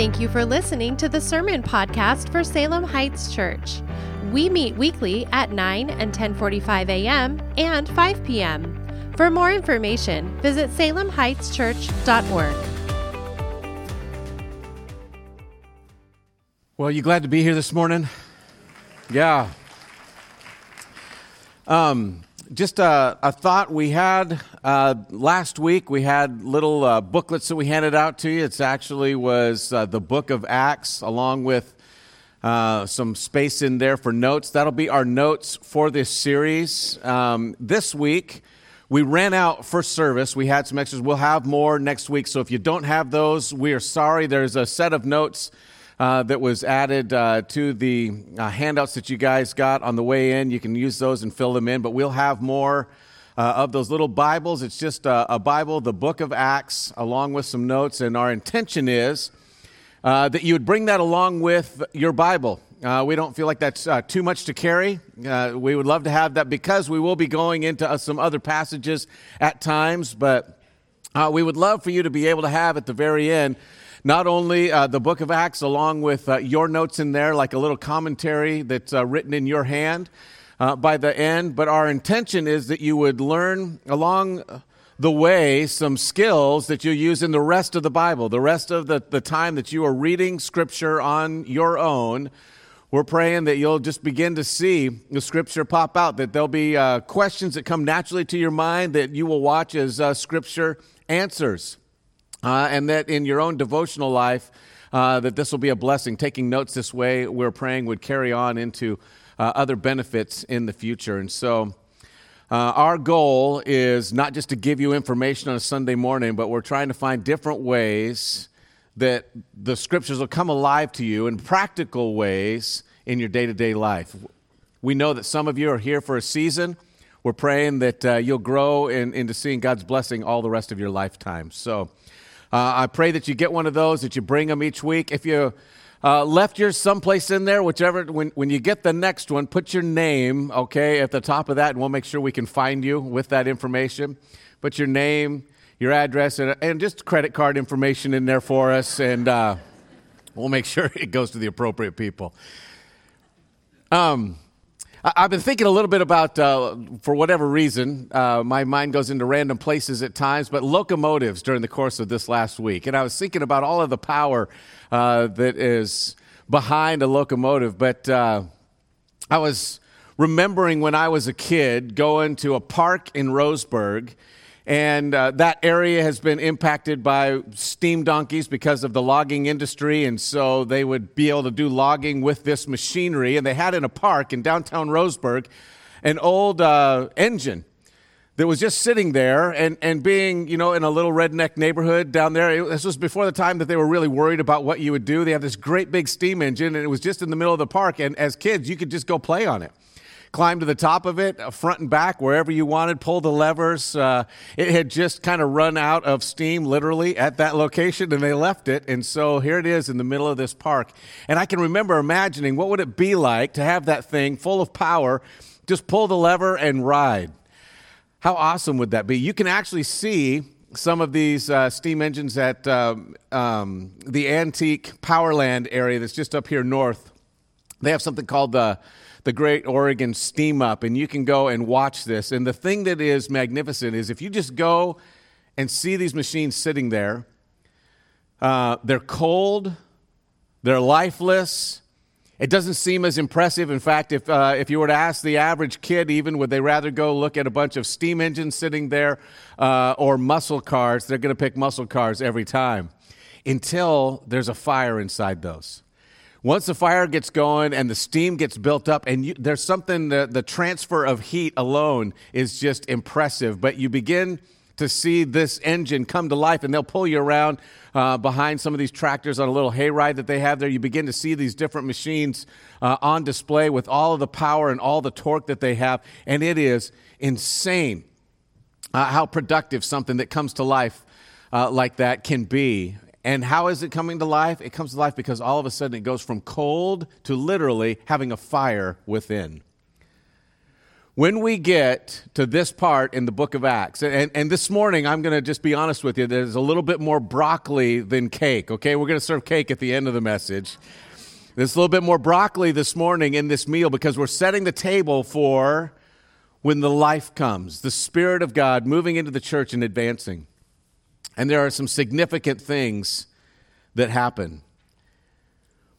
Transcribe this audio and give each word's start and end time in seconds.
Thank 0.00 0.18
you 0.18 0.30
for 0.30 0.46
listening 0.46 0.96
to 0.96 1.10
the 1.10 1.20
Sermon 1.20 1.62
Podcast 1.62 2.32
for 2.32 2.42
Salem 2.42 2.84
Heights 2.84 3.34
Church. 3.34 3.82
We 4.32 4.48
meet 4.48 4.74
weekly 4.76 5.26
at 5.30 5.52
9 5.52 5.90
and 5.90 6.10
10:45 6.10 6.88
a.m. 6.88 7.38
and 7.58 7.86
5 7.86 8.24
p.m. 8.24 9.12
For 9.14 9.28
more 9.28 9.52
information, 9.52 10.40
visit 10.40 10.70
salemheightschurch.org. 10.70 12.56
Well, 16.78 16.90
you 16.90 17.02
glad 17.02 17.20
to 17.24 17.28
be 17.28 17.42
here 17.42 17.54
this 17.54 17.70
morning? 17.70 18.08
Yeah. 19.10 19.50
Um, 21.66 22.22
just 22.54 22.78
a, 22.78 23.18
a, 23.22 23.32
thought 23.32 23.70
we 23.70 23.90
had 23.90 24.40
uh, 24.62 24.94
last 25.10 25.58
week. 25.58 25.90
We 25.90 26.02
had 26.02 26.44
little 26.44 26.84
uh, 26.84 27.00
booklets 27.00 27.48
that 27.48 27.56
we 27.56 27.66
handed 27.66 27.94
out 27.94 28.18
to 28.18 28.30
you. 28.30 28.44
It 28.44 28.60
actually 28.60 29.14
was 29.14 29.72
uh, 29.72 29.86
the 29.86 30.00
book 30.00 30.30
of 30.30 30.44
Acts, 30.48 31.00
along 31.00 31.44
with 31.44 31.74
uh, 32.42 32.86
some 32.86 33.14
space 33.14 33.62
in 33.62 33.78
there 33.78 33.96
for 33.96 34.12
notes. 34.12 34.50
That'll 34.50 34.72
be 34.72 34.88
our 34.88 35.04
notes 35.04 35.56
for 35.62 35.90
this 35.90 36.10
series. 36.10 37.02
Um, 37.04 37.56
this 37.60 37.94
week, 37.94 38.42
we 38.88 39.02
ran 39.02 39.34
out 39.34 39.64
for 39.64 39.82
service. 39.82 40.34
We 40.34 40.46
had 40.46 40.66
some 40.66 40.78
extras. 40.78 41.00
We'll 41.00 41.16
have 41.16 41.46
more 41.46 41.78
next 41.78 42.10
week. 42.10 42.26
So 42.26 42.40
if 42.40 42.50
you 42.50 42.58
don't 42.58 42.84
have 42.84 43.10
those, 43.10 43.54
we 43.54 43.72
are 43.72 43.80
sorry. 43.80 44.26
There's 44.26 44.56
a 44.56 44.66
set 44.66 44.92
of 44.92 45.04
notes 45.04 45.50
uh, 45.98 46.22
that 46.24 46.40
was 46.40 46.64
added 46.64 47.12
uh, 47.12 47.42
to 47.42 47.74
the 47.74 48.12
uh, 48.38 48.48
handouts 48.48 48.94
that 48.94 49.10
you 49.10 49.18
guys 49.18 49.52
got 49.52 49.82
on 49.82 49.96
the 49.96 50.02
way 50.02 50.40
in. 50.40 50.50
You 50.50 50.58
can 50.58 50.74
use 50.74 50.98
those 50.98 51.22
and 51.22 51.32
fill 51.32 51.52
them 51.52 51.68
in, 51.68 51.82
but 51.82 51.90
we'll 51.90 52.10
have 52.10 52.40
more 52.40 52.88
uh, 53.40 53.54
of 53.56 53.72
those 53.72 53.90
little 53.90 54.06
Bibles. 54.06 54.62
It's 54.62 54.76
just 54.76 55.06
a, 55.06 55.36
a, 55.36 55.38
Bible, 55.38 55.80
the 55.80 55.94
book 55.94 56.20
of 56.20 56.30
Acts, 56.30 56.92
along 56.94 57.32
with 57.32 57.46
some 57.46 57.66
notes. 57.66 58.02
And 58.02 58.14
our 58.14 58.30
intention 58.30 58.86
is 58.86 59.30
uh, 60.04 60.28
that 60.28 60.42
you 60.42 60.52
would 60.52 60.66
bring 60.66 60.84
that 60.86 61.00
along 61.00 61.40
with 61.40 61.82
your 61.94 62.12
Bible. 62.12 62.60
Uh, 62.84 63.02
we 63.06 63.16
don't 63.16 63.34
feel 63.34 63.46
like 63.46 63.58
that's 63.58 63.86
uh, 63.86 64.02
too 64.02 64.22
much 64.22 64.44
to 64.44 64.52
carry. 64.52 65.00
Uh, 65.26 65.54
we 65.54 65.74
would 65.74 65.86
love 65.86 66.04
to 66.04 66.10
have 66.10 66.34
that 66.34 66.50
because 66.50 66.90
we 66.90 67.00
will 67.00 67.16
be 67.16 67.28
going 67.28 67.62
into 67.62 67.90
uh, 67.90 67.96
some 67.96 68.18
other 68.18 68.38
passages 68.38 69.06
at 69.40 69.62
times, 69.62 70.12
but 70.12 70.60
we 71.32 71.42
would 71.42 71.56
love 71.56 71.82
for 71.82 71.88
you 71.88 72.02
to 72.02 72.10
be 72.10 72.26
able 72.26 72.42
to 72.42 72.50
have 72.50 72.76
at 72.76 72.84
the 72.84 72.92
very 72.92 73.32
end 73.32 73.56
not 74.04 74.26
only 74.26 74.70
uh, 74.70 74.86
the 74.86 75.00
book 75.00 75.22
of 75.22 75.30
Acts, 75.30 75.62
along 75.62 76.02
with 76.02 76.28
uh, 76.28 76.36
your 76.38 76.68
notes 76.68 76.98
in 76.98 77.12
there, 77.12 77.34
like 77.34 77.54
a 77.54 77.58
little 77.58 77.76
commentary 77.76 78.60
that's 78.60 78.92
uh, 78.92 79.04
written 79.04 79.32
in 79.32 79.46
your 79.46 79.64
hand 79.64 80.10
uh, 80.60 80.76
by 80.76 80.98
the 80.98 81.18
end, 81.18 81.56
but 81.56 81.66
our 81.66 81.88
intention 81.88 82.46
is 82.46 82.68
that 82.68 82.80
you 82.80 82.96
would 82.96 83.20
learn 83.20 83.80
along 83.86 84.44
the 84.98 85.10
way 85.10 85.66
some 85.66 85.96
skills 85.96 86.66
that 86.66 86.84
you 86.84 86.90
use 86.90 87.22
in 87.22 87.30
the 87.30 87.40
rest 87.40 87.74
of 87.74 87.82
the 87.82 87.90
Bible, 87.90 88.28
the 88.28 88.40
rest 88.40 88.70
of 88.70 88.86
the, 88.86 89.02
the 89.08 89.22
time 89.22 89.54
that 89.54 89.72
you 89.72 89.82
are 89.86 89.94
reading 89.94 90.38
Scripture 90.38 91.00
on 91.00 91.46
your 91.46 91.78
own. 91.78 92.30
We're 92.90 93.04
praying 93.04 93.44
that 93.44 93.56
you'll 93.56 93.78
just 93.78 94.04
begin 94.04 94.34
to 94.34 94.44
see 94.44 94.90
the 95.10 95.22
Scripture 95.22 95.64
pop 95.64 95.96
out, 95.96 96.18
that 96.18 96.34
there'll 96.34 96.48
be 96.48 96.76
uh, 96.76 97.00
questions 97.00 97.54
that 97.54 97.64
come 97.64 97.86
naturally 97.86 98.26
to 98.26 98.36
your 98.36 98.50
mind 98.50 98.92
that 98.92 99.14
you 99.14 99.24
will 99.24 99.40
watch 99.40 99.74
as 99.74 99.98
uh, 99.98 100.12
Scripture 100.12 100.78
answers 101.08 101.78
uh, 102.42 102.68
and 102.70 102.90
that 102.90 103.08
in 103.08 103.24
your 103.24 103.40
own 103.40 103.56
devotional 103.56 104.10
life, 104.10 104.50
uh, 104.92 105.20
that 105.20 105.36
this 105.36 105.52
will 105.52 105.58
be 105.58 105.70
a 105.70 105.76
blessing. 105.76 106.18
Taking 106.18 106.50
notes 106.50 106.74
this 106.74 106.92
way, 106.92 107.26
we're 107.26 107.52
praying 107.52 107.86
would 107.86 108.02
carry 108.02 108.32
on 108.32 108.58
into 108.58 108.98
uh, 109.40 109.52
other 109.54 109.74
benefits 109.74 110.44
in 110.44 110.66
the 110.66 110.72
future. 110.72 111.16
And 111.16 111.32
so, 111.32 111.74
uh, 112.50 112.54
our 112.76 112.98
goal 112.98 113.62
is 113.64 114.12
not 114.12 114.34
just 114.34 114.50
to 114.50 114.56
give 114.56 114.80
you 114.80 114.92
information 114.92 115.48
on 115.48 115.56
a 115.56 115.60
Sunday 115.60 115.94
morning, 115.94 116.34
but 116.34 116.48
we're 116.48 116.60
trying 116.60 116.88
to 116.88 116.94
find 116.94 117.24
different 117.24 117.60
ways 117.60 118.50
that 118.98 119.30
the 119.56 119.76
scriptures 119.76 120.18
will 120.18 120.26
come 120.26 120.50
alive 120.50 120.92
to 120.92 121.06
you 121.06 121.26
in 121.26 121.38
practical 121.38 122.14
ways 122.16 122.82
in 123.06 123.18
your 123.18 123.30
day 123.30 123.46
to 123.46 123.54
day 123.54 123.72
life. 123.72 124.14
We 124.82 124.94
know 124.94 125.14
that 125.14 125.24
some 125.24 125.48
of 125.48 125.56
you 125.56 125.70
are 125.70 125.78
here 125.78 126.02
for 126.02 126.18
a 126.18 126.22
season. 126.22 126.76
We're 127.22 127.32
praying 127.32 127.78
that 127.78 128.04
uh, 128.04 128.16
you'll 128.16 128.38
grow 128.38 128.88
in, 128.88 129.14
into 129.14 129.32
seeing 129.32 129.60
God's 129.60 129.84
blessing 129.84 130.22
all 130.22 130.42
the 130.42 130.50
rest 130.50 130.70
of 130.70 130.78
your 130.78 130.90
lifetime. 130.90 131.50
So, 131.50 131.88
uh, 132.52 132.72
I 132.76 132.88
pray 132.88 133.12
that 133.12 133.26
you 133.26 133.34
get 133.34 133.52
one 133.52 133.64
of 133.64 133.72
those, 133.72 134.02
that 134.02 134.16
you 134.16 134.22
bring 134.22 134.48
them 134.48 134.62
each 134.62 134.82
week. 134.82 135.12
If 135.12 135.24
you 135.24 135.54
uh, 136.02 136.24
left 136.24 136.58
yours 136.58 136.76
someplace 136.76 137.30
in 137.30 137.44
there, 137.44 137.62
whichever, 137.62 138.04
when, 138.04 138.30
when 138.34 138.48
you 138.48 138.58
get 138.58 138.82
the 138.82 138.92
next 138.92 139.30
one, 139.30 139.46
put 139.46 139.74
your 139.74 139.82
name, 139.82 140.50
okay, 140.50 141.00
at 141.00 141.10
the 141.10 141.20
top 141.20 141.48
of 141.48 141.56
that, 141.56 141.70
and 141.70 141.78
we'll 141.78 141.90
make 141.90 142.06
sure 142.06 142.20
we 142.20 142.32
can 142.32 142.46
find 142.46 142.84
you 142.84 142.98
with 142.98 143.28
that 143.28 143.46
information. 143.46 144.16
Put 144.62 144.78
your 144.78 144.88
name, 144.88 145.44
your 145.78 145.92
address, 145.92 146.38
and, 146.38 146.56
and 146.62 146.80
just 146.80 147.04
credit 147.04 147.34
card 147.34 147.58
information 147.58 148.14
in 148.14 148.24
there 148.24 148.40
for 148.40 148.72
us, 148.72 148.98
and 148.98 149.28
uh, 149.28 149.56
we'll 150.34 150.48
make 150.48 150.64
sure 150.66 150.90
it 150.94 151.10
goes 151.10 151.32
to 151.32 151.38
the 151.38 151.46
appropriate 151.46 151.96
people. 151.96 152.34
Um, 153.92 154.38
I've 155.02 155.30
been 155.30 155.40
thinking 155.40 155.66
a 155.66 155.70
little 155.70 155.88
bit 155.88 156.02
about, 156.02 156.38
uh, 156.38 156.76
for 157.00 157.14
whatever 157.14 157.48
reason, 157.48 158.08
uh, 158.12 158.42
my 158.44 158.64
mind 158.64 158.92
goes 158.92 159.08
into 159.08 159.24
random 159.24 159.56
places 159.56 160.02
at 160.02 160.14
times, 160.14 160.50
but 160.50 160.62
locomotives 160.62 161.40
during 161.40 161.62
the 161.62 161.68
course 161.68 162.00
of 162.00 162.10
this 162.10 162.28
last 162.28 162.60
week. 162.60 162.86
And 162.86 162.94
I 162.94 163.02
was 163.02 163.18
thinking 163.18 163.40
about 163.40 163.64
all 163.64 163.80
of 163.80 163.88
the 163.88 163.96
power 163.96 164.50
uh, 164.92 165.28
that 165.28 165.56
is 165.56 166.16
behind 166.50 167.02
a 167.02 167.06
locomotive. 167.06 167.78
But 167.78 168.10
uh, 168.10 168.42
I 169.30 169.38
was 169.38 169.80
remembering 170.18 170.82
when 170.82 170.94
I 170.94 171.08
was 171.08 171.26
a 171.26 171.32
kid 171.32 171.94
going 171.94 172.36
to 172.36 172.54
a 172.54 172.60
park 172.60 173.10
in 173.14 173.30
Roseburg 173.30 174.10
and 174.66 175.14
uh, 175.14 175.30
that 175.32 175.58
area 175.62 176.02
has 176.02 176.20
been 176.20 176.38
impacted 176.38 177.02
by 177.02 177.40
steam 177.54 178.04
donkeys 178.04 178.48
because 178.48 178.84
of 178.84 178.92
the 178.92 179.02
logging 179.02 179.46
industry. 179.46 180.04
And 180.04 180.20
so 180.20 180.64
they 180.64 180.84
would 180.84 181.14
be 181.14 181.30
able 181.30 181.44
to 181.44 181.50
do 181.50 181.68
logging 181.68 182.20
with 182.20 182.44
this 182.44 182.68
machinery. 182.68 183.36
And 183.36 183.46
they 183.46 183.54
had 183.54 183.74
in 183.74 183.84
a 183.84 183.88
park 183.88 184.32
in 184.32 184.42
downtown 184.42 184.88
Roseburg 184.88 185.46
an 186.02 186.18
old 186.18 186.60
uh, 186.60 187.08
engine 187.16 187.64
that 188.36 188.46
was 188.46 188.60
just 188.60 188.78
sitting 188.78 189.12
there 189.12 189.50
and, 189.50 189.76
and 189.82 190.02
being, 190.02 190.48
you 190.48 190.56
know, 190.56 190.72
in 190.72 190.82
a 190.82 190.88
little 190.88 191.12
redneck 191.12 191.56
neighborhood 191.56 192.10
down 192.12 192.32
there. 192.32 192.50
It, 192.50 192.68
this 192.68 192.84
was 192.84 192.96
before 192.96 193.26
the 193.26 193.32
time 193.32 193.58
that 193.58 193.66
they 193.66 193.76
were 193.76 193.86
really 193.86 194.08
worried 194.08 194.40
about 194.40 194.64
what 194.64 194.80
you 194.80 194.92
would 194.92 195.04
do. 195.04 195.24
They 195.24 195.32
had 195.32 195.42
this 195.42 195.56
great 195.56 195.90
big 195.90 196.08
steam 196.08 196.40
engine, 196.40 196.74
and 196.74 196.82
it 196.82 196.88
was 196.88 197.00
just 197.00 197.20
in 197.20 197.28
the 197.28 197.36
middle 197.36 197.52
of 197.52 197.58
the 197.58 197.66
park. 197.66 197.98
And 197.98 198.16
as 198.16 198.36
kids, 198.36 198.68
you 198.68 198.76
could 198.76 198.90
just 198.90 199.06
go 199.06 199.18
play 199.18 199.44
on 199.44 199.62
it 199.62 199.72
climb 200.32 200.60
to 200.60 200.66
the 200.66 200.74
top 200.74 201.06
of 201.06 201.18
it, 201.18 201.40
uh, 201.40 201.50
front 201.50 201.80
and 201.80 201.90
back, 201.90 202.20
wherever 202.20 202.52
you 202.52 202.64
wanted, 202.64 203.00
pull 203.00 203.20
the 203.20 203.30
levers. 203.30 203.96
Uh, 203.96 204.24
it 204.56 204.70
had 204.70 204.88
just 204.88 205.22
kind 205.22 205.42
of 205.42 205.50
run 205.50 205.76
out 205.76 206.04
of 206.04 206.22
steam, 206.22 206.64
literally, 206.64 207.16
at 207.16 207.36
that 207.38 207.56
location, 207.56 208.12
and 208.12 208.22
they 208.22 208.32
left 208.32 208.68
it. 208.68 208.84
And 208.88 209.04
so 209.04 209.40
here 209.40 209.58
it 209.58 209.66
is 209.66 209.88
in 209.88 209.96
the 209.96 210.04
middle 210.04 210.28
of 210.28 210.36
this 210.36 210.54
park. 210.54 210.92
And 211.26 211.38
I 211.38 211.46
can 211.46 211.60
remember 211.60 211.98
imagining 211.98 212.56
what 212.56 212.68
would 212.68 212.80
it 212.80 212.96
be 212.96 213.16
like 213.16 213.54
to 213.54 213.62
have 213.62 213.86
that 213.86 214.04
thing 214.04 214.36
full 214.36 214.60
of 214.60 214.72
power, 214.72 215.20
just 215.66 215.86
pull 215.86 216.06
the 216.06 216.16
lever 216.16 216.56
and 216.56 216.86
ride. 216.86 217.32
How 218.20 218.34
awesome 218.34 218.76
would 218.78 218.92
that 218.92 219.06
be? 219.06 219.18
You 219.18 219.34
can 219.34 219.46
actually 219.46 219.82
see 219.82 220.42
some 220.74 221.00
of 221.00 221.12
these 221.12 221.50
uh, 221.50 221.68
steam 221.68 222.00
engines 222.00 222.38
at 222.38 222.68
um, 222.68 223.16
um, 223.32 223.92
the 224.06 224.28
antique 224.28 225.00
Powerland 225.00 225.66
area 225.72 225.98
that's 225.98 226.12
just 226.12 226.34
up 226.34 226.46
here 226.46 226.62
north. 226.62 227.10
They 227.80 227.90
have 227.90 228.02
something 228.02 228.26
called 228.26 228.52
the 228.52 228.78
the 229.24 229.32
Great 229.32 229.66
Oregon 229.66 230.14
Steam 230.14 230.62
Up, 230.62 230.82
and 230.82 230.96
you 230.96 231.06
can 231.06 231.24
go 231.24 231.48
and 231.48 231.66
watch 231.66 232.04
this. 232.04 232.32
And 232.32 232.46
the 232.46 232.52
thing 232.52 232.84
that 232.84 233.00
is 233.00 233.28
magnificent 233.28 233.94
is 233.94 234.10
if 234.10 234.22
you 234.22 234.30
just 234.30 234.54
go 234.54 234.96
and 235.56 235.70
see 235.70 235.96
these 235.96 236.14
machines 236.14 236.56
sitting 236.56 236.88
there, 236.88 237.26
uh, 238.40 238.78
they're 238.82 238.98
cold, 238.98 239.74
they're 240.62 240.80
lifeless. 240.80 241.82
It 242.38 242.48
doesn't 242.48 242.74
seem 242.74 243.04
as 243.04 243.18
impressive. 243.18 243.70
In 243.70 243.80
fact, 243.80 244.12
if, 244.12 244.26
uh, 244.30 244.54
if 244.56 244.70
you 244.70 244.80
were 244.80 244.86
to 244.86 244.94
ask 244.94 245.22
the 245.22 245.36
average 245.36 245.82
kid, 245.82 246.10
even, 246.10 246.38
would 246.38 246.48
they 246.48 246.60
rather 246.60 246.90
go 246.90 247.14
look 247.14 247.36
at 247.36 247.46
a 247.46 247.50
bunch 247.50 247.76
of 247.76 247.86
steam 247.86 248.22
engines 248.22 248.54
sitting 248.54 248.88
there 248.88 249.18
uh, 249.58 249.94
or 249.98 250.16
muscle 250.16 250.62
cars? 250.62 251.06
They're 251.06 251.18
going 251.18 251.34
to 251.34 251.38
pick 251.38 251.58
muscle 251.58 251.86
cars 251.86 252.22
every 252.22 252.46
time 252.46 252.88
until 253.44 254.24
there's 254.26 254.48
a 254.48 254.54
fire 254.54 254.98
inside 254.98 255.42
those. 255.42 255.82
Once 256.42 256.66
the 256.66 256.74
fire 256.74 257.06
gets 257.06 257.28
going 257.28 257.74
and 257.74 257.90
the 257.90 257.94
steam 257.94 258.36
gets 258.36 258.56
built 258.56 258.88
up, 258.88 259.04
and 259.06 259.24
you, 259.26 259.34
there's 259.38 259.62
something, 259.62 260.08
the, 260.08 260.26
the 260.30 260.42
transfer 260.42 261.04
of 261.04 261.20
heat 261.20 261.52
alone 261.56 262.14
is 262.32 262.58
just 262.58 262.88
impressive. 262.88 263.60
But 263.60 263.76
you 263.76 263.90
begin 263.90 264.40
to 264.76 264.88
see 264.88 265.24
this 265.24 265.60
engine 265.62 266.06
come 266.06 266.30
to 266.30 266.34
life, 266.34 266.64
and 266.64 266.72
they'll 266.72 266.82
pull 266.82 267.06
you 267.06 267.18
around 267.18 267.58
uh, 267.94 268.16
behind 268.16 268.58
some 268.58 268.72
of 268.72 268.78
these 268.78 268.90
tractors 268.90 269.38
on 269.38 269.46
a 269.46 269.52
little 269.52 269.70
hayride 269.70 270.16
that 270.16 270.26
they 270.26 270.38
have 270.38 270.58
there. 270.58 270.70
You 270.70 270.80
begin 270.80 271.04
to 271.04 271.12
see 271.12 271.34
these 271.34 271.54
different 271.54 271.86
machines 271.86 272.46
uh, 272.80 272.96
on 273.02 273.22
display 273.22 273.68
with 273.68 273.88
all 273.88 274.14
of 274.14 274.20
the 274.20 274.26
power 274.26 274.70
and 274.70 274.80
all 274.80 275.02
the 275.02 275.10
torque 275.10 275.48
that 275.48 275.60
they 275.60 275.74
have, 275.74 276.02
and 276.26 276.42
it 276.42 276.56
is 276.56 276.92
insane 277.18 278.04
uh, 278.94 279.04
how 279.04 279.26
productive 279.26 279.84
something 279.84 280.16
that 280.16 280.30
comes 280.30 280.54
to 280.54 280.64
life 280.64 281.04
uh, 281.52 281.70
like 281.70 281.96
that 281.96 282.24
can 282.24 282.44
be. 282.44 282.96
And 283.22 283.44
how 283.44 283.66
is 283.68 283.82
it 283.82 283.90
coming 283.90 284.18
to 284.20 284.24
life? 284.24 284.60
It 284.60 284.70
comes 284.70 284.92
to 284.92 284.98
life 284.98 285.14
because 285.14 285.40
all 285.40 285.58
of 285.58 285.66
a 285.66 285.70
sudden 285.70 285.96
it 285.96 286.00
goes 286.00 286.22
from 286.22 286.40
cold 286.40 287.06
to 287.24 287.34
literally 287.36 287.98
having 288.06 288.32
a 288.32 288.36
fire 288.36 288.96
within. 289.06 289.62
when 291.20 291.40
we 291.40 291.58
get 291.58 292.24
to 292.32 292.46
this 292.46 292.72
part 292.72 293.12
in 293.12 293.26
the 293.26 293.32
book 293.32 293.54
of 293.54 293.62
Acts, 293.62 294.02
and, 294.02 294.30
and 294.34 294.50
this 294.50 294.70
morning 294.70 295.06
I'm 295.06 295.20
going 295.20 295.34
to 295.34 295.42
just 295.42 295.60
be 295.60 295.74
honest 295.74 296.02
with 296.02 296.16
you, 296.16 296.26
there's 296.26 296.54
a 296.54 296.60
little 296.60 296.82
bit 296.82 296.98
more 296.98 297.20
broccoli 297.20 298.00
than 298.00 298.30
cake, 298.30 298.70
okay? 298.70 298.96
We're 298.96 299.06
going 299.06 299.20
to 299.20 299.24
serve 299.24 299.44
cake 299.44 299.70
at 299.70 299.80
the 299.80 299.92
end 299.92 300.08
of 300.08 300.14
the 300.14 300.22
message. 300.22 300.78
There's 301.56 301.74
a 301.74 301.78
little 301.78 301.90
bit 301.90 302.02
more 302.02 302.16
broccoli 302.16 302.72
this 302.72 302.96
morning 302.96 303.34
in 303.34 303.48
this 303.48 303.68
meal 303.68 303.90
because 303.90 304.16
we're 304.16 304.28
setting 304.28 304.64
the 304.64 304.72
table 304.72 305.22
for 305.22 305.92
when 306.62 306.80
the 306.80 306.88
life 306.88 307.34
comes, 307.34 307.82
the 307.82 307.90
Spirit 307.90 308.40
of 308.40 308.54
God 308.54 308.86
moving 308.86 309.16
into 309.16 309.30
the 309.30 309.40
church 309.40 309.74
and 309.74 309.84
advancing. 309.84 310.46
And 311.36 311.48
there 311.48 311.64
are 311.64 311.70
some 311.70 311.88
significant 311.88 312.60
things 312.60 313.26
that 313.94 314.10
happen. 314.10 314.62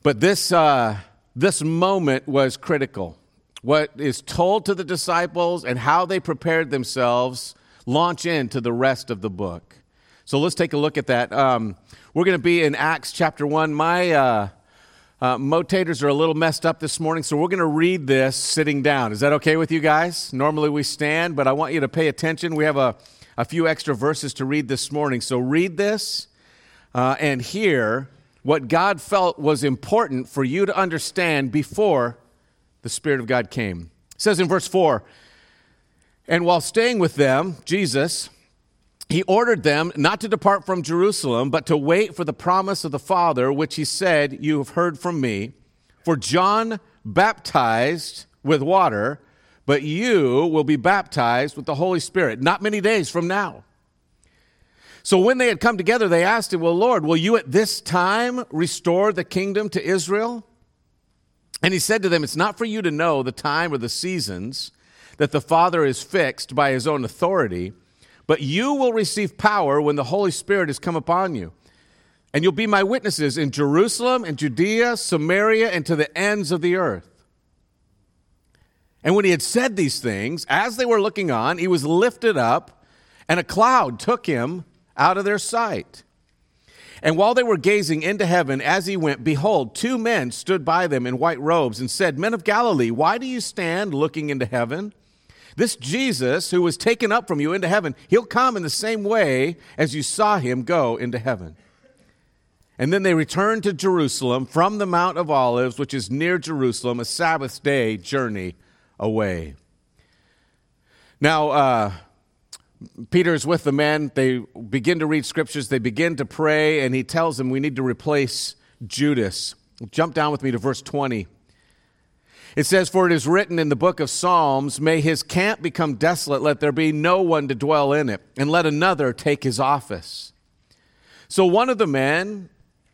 But 0.03 0.19
this, 0.19 0.51
uh, 0.51 0.97
this 1.35 1.61
moment 1.61 2.27
was 2.27 2.57
critical. 2.57 3.17
What 3.61 3.91
is 3.97 4.21
told 4.21 4.65
to 4.65 4.75
the 4.75 4.83
disciples 4.83 5.63
and 5.63 5.79
how 5.79 6.05
they 6.05 6.19
prepared 6.19 6.71
themselves 6.71 7.55
launch 7.85 8.25
into 8.25 8.61
the 8.61 8.73
rest 8.73 9.09
of 9.09 9.21
the 9.21 9.29
book. 9.29 9.75
So 10.25 10.39
let's 10.39 10.55
take 10.55 10.73
a 10.73 10.77
look 10.77 10.97
at 10.97 11.07
that. 11.07 11.31
Um, 11.31 11.75
we're 12.13 12.25
going 12.25 12.37
to 12.37 12.43
be 12.43 12.63
in 12.63 12.75
Acts 12.75 13.11
chapter 13.11 13.45
1. 13.45 13.73
My. 13.73 14.11
Uh, 14.11 14.49
uh, 15.21 15.37
motators 15.37 16.01
are 16.01 16.07
a 16.07 16.13
little 16.15 16.33
messed 16.33 16.65
up 16.65 16.79
this 16.79 16.99
morning, 16.99 17.21
so 17.21 17.37
we're 17.37 17.47
going 17.47 17.59
to 17.59 17.65
read 17.67 18.07
this 18.07 18.35
sitting 18.35 18.81
down. 18.81 19.11
Is 19.11 19.19
that 19.19 19.33
okay 19.33 19.55
with 19.55 19.71
you 19.71 19.79
guys? 19.79 20.33
Normally 20.33 20.69
we 20.69 20.81
stand, 20.81 21.35
but 21.35 21.47
I 21.47 21.51
want 21.51 21.75
you 21.75 21.79
to 21.81 21.87
pay 21.87 22.07
attention. 22.07 22.55
We 22.55 22.63
have 22.63 22.75
a, 22.75 22.95
a 23.37 23.45
few 23.45 23.67
extra 23.67 23.95
verses 23.95 24.33
to 24.35 24.45
read 24.45 24.67
this 24.67 24.91
morning. 24.91 25.21
So 25.21 25.37
read 25.37 25.77
this 25.77 26.27
uh, 26.93 27.15
and 27.19 27.41
hear 27.41 28.09
what 28.43 28.67
God 28.67 29.01
felt 29.01 29.39
was 29.39 29.63
important 29.63 30.27
for 30.27 30.43
you 30.43 30.65
to 30.65 30.75
understand 30.75 31.51
before 31.51 32.17
the 32.81 32.89
Spirit 32.89 33.19
of 33.19 33.27
God 33.27 33.51
came. 33.51 33.91
It 34.15 34.21
says 34.21 34.39
in 34.39 34.47
verse 34.47 34.67
4 34.67 35.03
And 36.27 36.45
while 36.45 36.61
staying 36.61 36.99
with 36.99 37.15
them, 37.15 37.57
Jesus, 37.65 38.29
he 39.09 39.23
ordered 39.23 39.63
them 39.63 39.91
not 39.95 40.21
to 40.21 40.27
depart 40.27 40.65
from 40.65 40.81
Jerusalem, 40.81 41.49
but 41.49 41.65
to 41.67 41.77
wait 41.77 42.15
for 42.15 42.23
the 42.23 42.33
promise 42.33 42.83
of 42.83 42.91
the 42.91 42.99
Father, 42.99 43.51
which 43.51 43.75
he 43.75 43.85
said, 43.85 44.37
You 44.41 44.57
have 44.59 44.69
heard 44.69 44.97
from 44.97 45.21
me. 45.21 45.53
For 46.03 46.15
John 46.15 46.79
baptized 47.05 48.25
with 48.43 48.61
water, 48.61 49.19
but 49.71 49.83
you 49.83 50.47
will 50.47 50.65
be 50.65 50.75
baptized 50.75 51.55
with 51.55 51.65
the 51.65 51.75
Holy 51.75 52.01
Spirit 52.01 52.41
not 52.41 52.61
many 52.61 52.81
days 52.81 53.09
from 53.09 53.25
now. 53.25 53.63
So 55.01 55.17
when 55.17 55.37
they 55.37 55.47
had 55.47 55.61
come 55.61 55.77
together, 55.77 56.09
they 56.09 56.25
asked 56.25 56.51
him, 56.51 56.59
Well, 56.59 56.75
Lord, 56.75 57.05
will 57.05 57.15
you 57.15 57.37
at 57.37 57.49
this 57.49 57.79
time 57.79 58.43
restore 58.51 59.13
the 59.13 59.23
kingdom 59.23 59.69
to 59.69 59.81
Israel? 59.81 60.45
And 61.63 61.71
he 61.71 61.79
said 61.79 62.03
to 62.03 62.09
them, 62.09 62.21
It's 62.21 62.35
not 62.35 62.57
for 62.57 62.65
you 62.65 62.81
to 62.81 62.91
know 62.91 63.23
the 63.23 63.31
time 63.31 63.71
or 63.71 63.77
the 63.77 63.87
seasons 63.87 64.73
that 65.15 65.31
the 65.31 65.39
Father 65.39 65.85
is 65.85 66.03
fixed 66.03 66.53
by 66.53 66.71
his 66.71 66.85
own 66.85 67.05
authority 67.05 67.71
but 68.27 68.41
you 68.41 68.73
will 68.73 68.93
receive 68.93 69.37
power 69.37 69.81
when 69.81 69.95
the 69.95 70.05
Holy 70.05 70.31
Spirit 70.31 70.67
has 70.69 70.79
come 70.79 70.95
upon 70.95 71.35
you. 71.35 71.53
And 72.33 72.43
you'll 72.43 72.53
be 72.53 72.67
my 72.67 72.83
witnesses 72.83 73.37
in 73.37 73.51
Jerusalem 73.51 74.23
and 74.23 74.37
Judea, 74.37 74.97
Samaria, 74.97 75.69
and 75.69 75.85
to 75.85 75.95
the 75.95 76.17
ends 76.17 76.51
of 76.51 76.61
the 76.61 76.75
earth. 76.77 77.10
And 79.03 79.15
when 79.15 79.25
he 79.25 79.31
had 79.31 79.41
said 79.41 79.75
these 79.75 79.99
things, 79.99 80.45
as 80.47 80.77
they 80.77 80.85
were 80.85 81.01
looking 81.01 81.31
on, 81.31 81.57
he 81.57 81.67
was 81.67 81.85
lifted 81.85 82.37
up, 82.37 82.85
and 83.27 83.39
a 83.39 83.43
cloud 83.43 83.99
took 83.99 84.25
him 84.25 84.65
out 84.95 85.17
of 85.17 85.25
their 85.25 85.39
sight. 85.39 86.03
And 87.01 87.17
while 87.17 87.33
they 87.33 87.41
were 87.41 87.57
gazing 87.57 88.03
into 88.03 88.27
heaven 88.27 88.61
as 88.61 88.85
he 88.85 88.95
went, 88.95 89.23
behold, 89.23 89.73
two 89.73 89.97
men 89.97 90.29
stood 90.29 90.63
by 90.63 90.85
them 90.85 91.07
in 91.07 91.17
white 91.17 91.39
robes 91.39 91.79
and 91.79 91.89
said, 91.89 92.19
Men 92.19 92.35
of 92.35 92.43
Galilee, 92.43 92.91
why 92.91 93.17
do 93.17 93.25
you 93.25 93.41
stand 93.41 93.93
looking 93.93 94.29
into 94.29 94.45
heaven? 94.45 94.93
This 95.55 95.75
Jesus, 95.75 96.51
who 96.51 96.61
was 96.61 96.77
taken 96.77 97.11
up 97.11 97.27
from 97.27 97.41
you 97.41 97.53
into 97.53 97.67
heaven, 97.67 97.95
he'll 98.07 98.25
come 98.25 98.55
in 98.55 98.63
the 98.63 98.69
same 98.69 99.03
way 99.03 99.57
as 99.77 99.95
you 99.95 100.03
saw 100.03 100.37
him 100.37 100.63
go 100.63 100.95
into 100.95 101.17
heaven. 101.17 101.55
And 102.77 102.93
then 102.93 103.03
they 103.03 103.15
returned 103.15 103.63
to 103.63 103.73
Jerusalem 103.73 104.45
from 104.45 104.77
the 104.77 104.85
Mount 104.85 105.17
of 105.17 105.29
Olives, 105.29 105.79
which 105.79 105.93
is 105.93 106.09
near 106.09 106.37
Jerusalem, 106.37 106.99
a 106.99 107.05
Sabbath 107.05 107.61
day 107.63 107.97
journey 107.97 108.55
away. 109.01 109.55
Now, 111.19 111.49
uh, 111.49 111.91
Peter 113.09 113.33
is 113.33 113.45
with 113.45 113.63
the 113.63 113.71
men. 113.71 114.11
They 114.15 114.39
begin 114.39 114.99
to 114.99 115.05
read 115.05 115.25
scriptures, 115.25 115.67
they 115.67 115.79
begin 115.79 116.15
to 116.15 116.25
pray, 116.25 116.85
and 116.85 116.95
he 116.95 117.03
tells 117.03 117.37
them 117.37 117.49
we 117.49 117.59
need 117.59 117.75
to 117.75 117.83
replace 117.83 118.55
Judas. 118.85 119.55
Jump 119.91 120.13
down 120.13 120.31
with 120.31 120.43
me 120.43 120.51
to 120.51 120.57
verse 120.57 120.81
20. 120.81 121.27
It 122.55 122.65
says, 122.65 122.89
For 122.89 123.07
it 123.07 123.13
is 123.13 123.27
written 123.27 123.59
in 123.59 123.69
the 123.69 123.75
book 123.75 123.99
of 123.99 124.09
Psalms, 124.09 124.81
May 124.81 125.01
his 125.01 125.23
camp 125.23 125.61
become 125.61 125.95
desolate, 125.95 126.41
let 126.41 126.59
there 126.59 126.71
be 126.71 126.91
no 126.91 127.21
one 127.21 127.47
to 127.47 127.55
dwell 127.55 127.93
in 127.93 128.09
it, 128.09 128.21
and 128.37 128.49
let 128.49 128.65
another 128.65 129.13
take 129.13 129.43
his 129.43 129.59
office. 129.59 130.33
So 131.27 131.45
one 131.45 131.69
of 131.69 131.77
the 131.77 131.87
men 131.87 132.49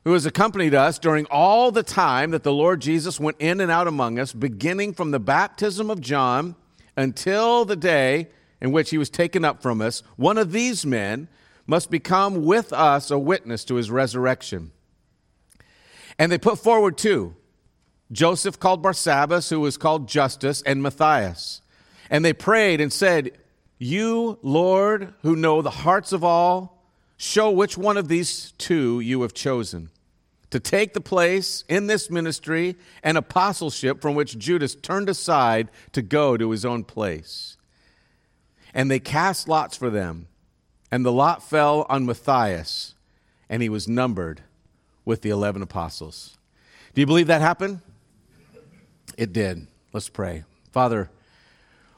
who 0.07 0.13
has 0.13 0.25
accompanied 0.25 0.73
us 0.73 0.97
during 0.99 1.25
all 1.25 1.69
the 1.69 1.83
time 1.83 2.31
that 2.31 2.43
the 2.43 2.53
Lord 2.53 2.79
Jesus 2.79 3.19
went 3.19 3.35
in 3.41 3.59
and 3.59 3.69
out 3.69 3.89
among 3.89 4.17
us, 4.17 4.31
beginning 4.31 4.93
from 4.93 5.11
the 5.11 5.19
baptism 5.19 5.89
of 5.89 5.99
John 5.99 6.55
until 6.95 7.65
the 7.65 7.75
day 7.75 8.29
in 8.61 8.71
which 8.71 8.91
he 8.91 8.97
was 8.97 9.09
taken 9.09 9.43
up 9.43 9.61
from 9.61 9.81
us, 9.81 10.03
one 10.15 10.37
of 10.37 10.53
these 10.53 10.85
men 10.85 11.27
must 11.65 11.91
become 11.91 12.45
with 12.45 12.71
us 12.71 13.11
a 13.11 13.19
witness 13.19 13.65
to 13.65 13.75
his 13.75 13.91
resurrection. 13.91 14.71
And 16.17 16.31
they 16.31 16.37
put 16.37 16.57
forward 16.57 16.97
two 16.97 17.35
Joseph 18.09 18.57
called 18.57 18.81
Barsabbas, 18.81 19.49
who 19.49 19.59
was 19.59 19.75
called 19.75 20.07
Justus, 20.07 20.61
and 20.61 20.81
Matthias. 20.81 21.61
And 22.09 22.23
they 22.23 22.31
prayed 22.31 22.79
and 22.79 22.93
said, 22.93 23.37
You, 23.77 24.39
Lord, 24.41 25.15
who 25.23 25.35
know 25.35 25.61
the 25.61 25.69
hearts 25.69 26.13
of 26.13 26.23
all, 26.23 26.81
show 27.17 27.51
which 27.51 27.77
one 27.77 27.97
of 27.97 28.07
these 28.07 28.53
two 28.53 29.01
you 29.01 29.23
have 29.23 29.33
chosen 29.33 29.89
to 30.49 30.59
take 30.59 30.93
the 30.93 31.01
place 31.01 31.63
in 31.67 31.87
this 31.87 32.09
ministry 32.09 32.75
and 33.03 33.17
apostleship 33.17 34.01
from 34.01 34.15
which 34.15 34.37
Judas 34.37 34.75
turned 34.75 35.09
aside 35.09 35.69
to 35.91 36.01
go 36.01 36.37
to 36.37 36.51
his 36.51 36.65
own 36.65 36.83
place. 36.83 37.57
And 38.73 38.89
they 38.89 38.99
cast 38.99 39.47
lots 39.47 39.75
for 39.75 39.89
them, 39.89 40.27
and 40.91 41.05
the 41.05 41.11
lot 41.11 41.43
fell 41.43 41.85
on 41.89 42.05
Matthias, 42.05 42.95
and 43.49 43.61
he 43.61 43.69
was 43.69 43.87
numbered 43.87 44.41
with 45.03 45.21
the 45.21 45.29
11 45.29 45.61
apostles. 45.61 46.37
Do 46.93 47.01
you 47.01 47.07
believe 47.07 47.27
that 47.27 47.41
happened? 47.41 47.81
It 49.17 49.33
did. 49.33 49.67
Let's 49.93 50.09
pray. 50.09 50.43
Father, 50.71 51.09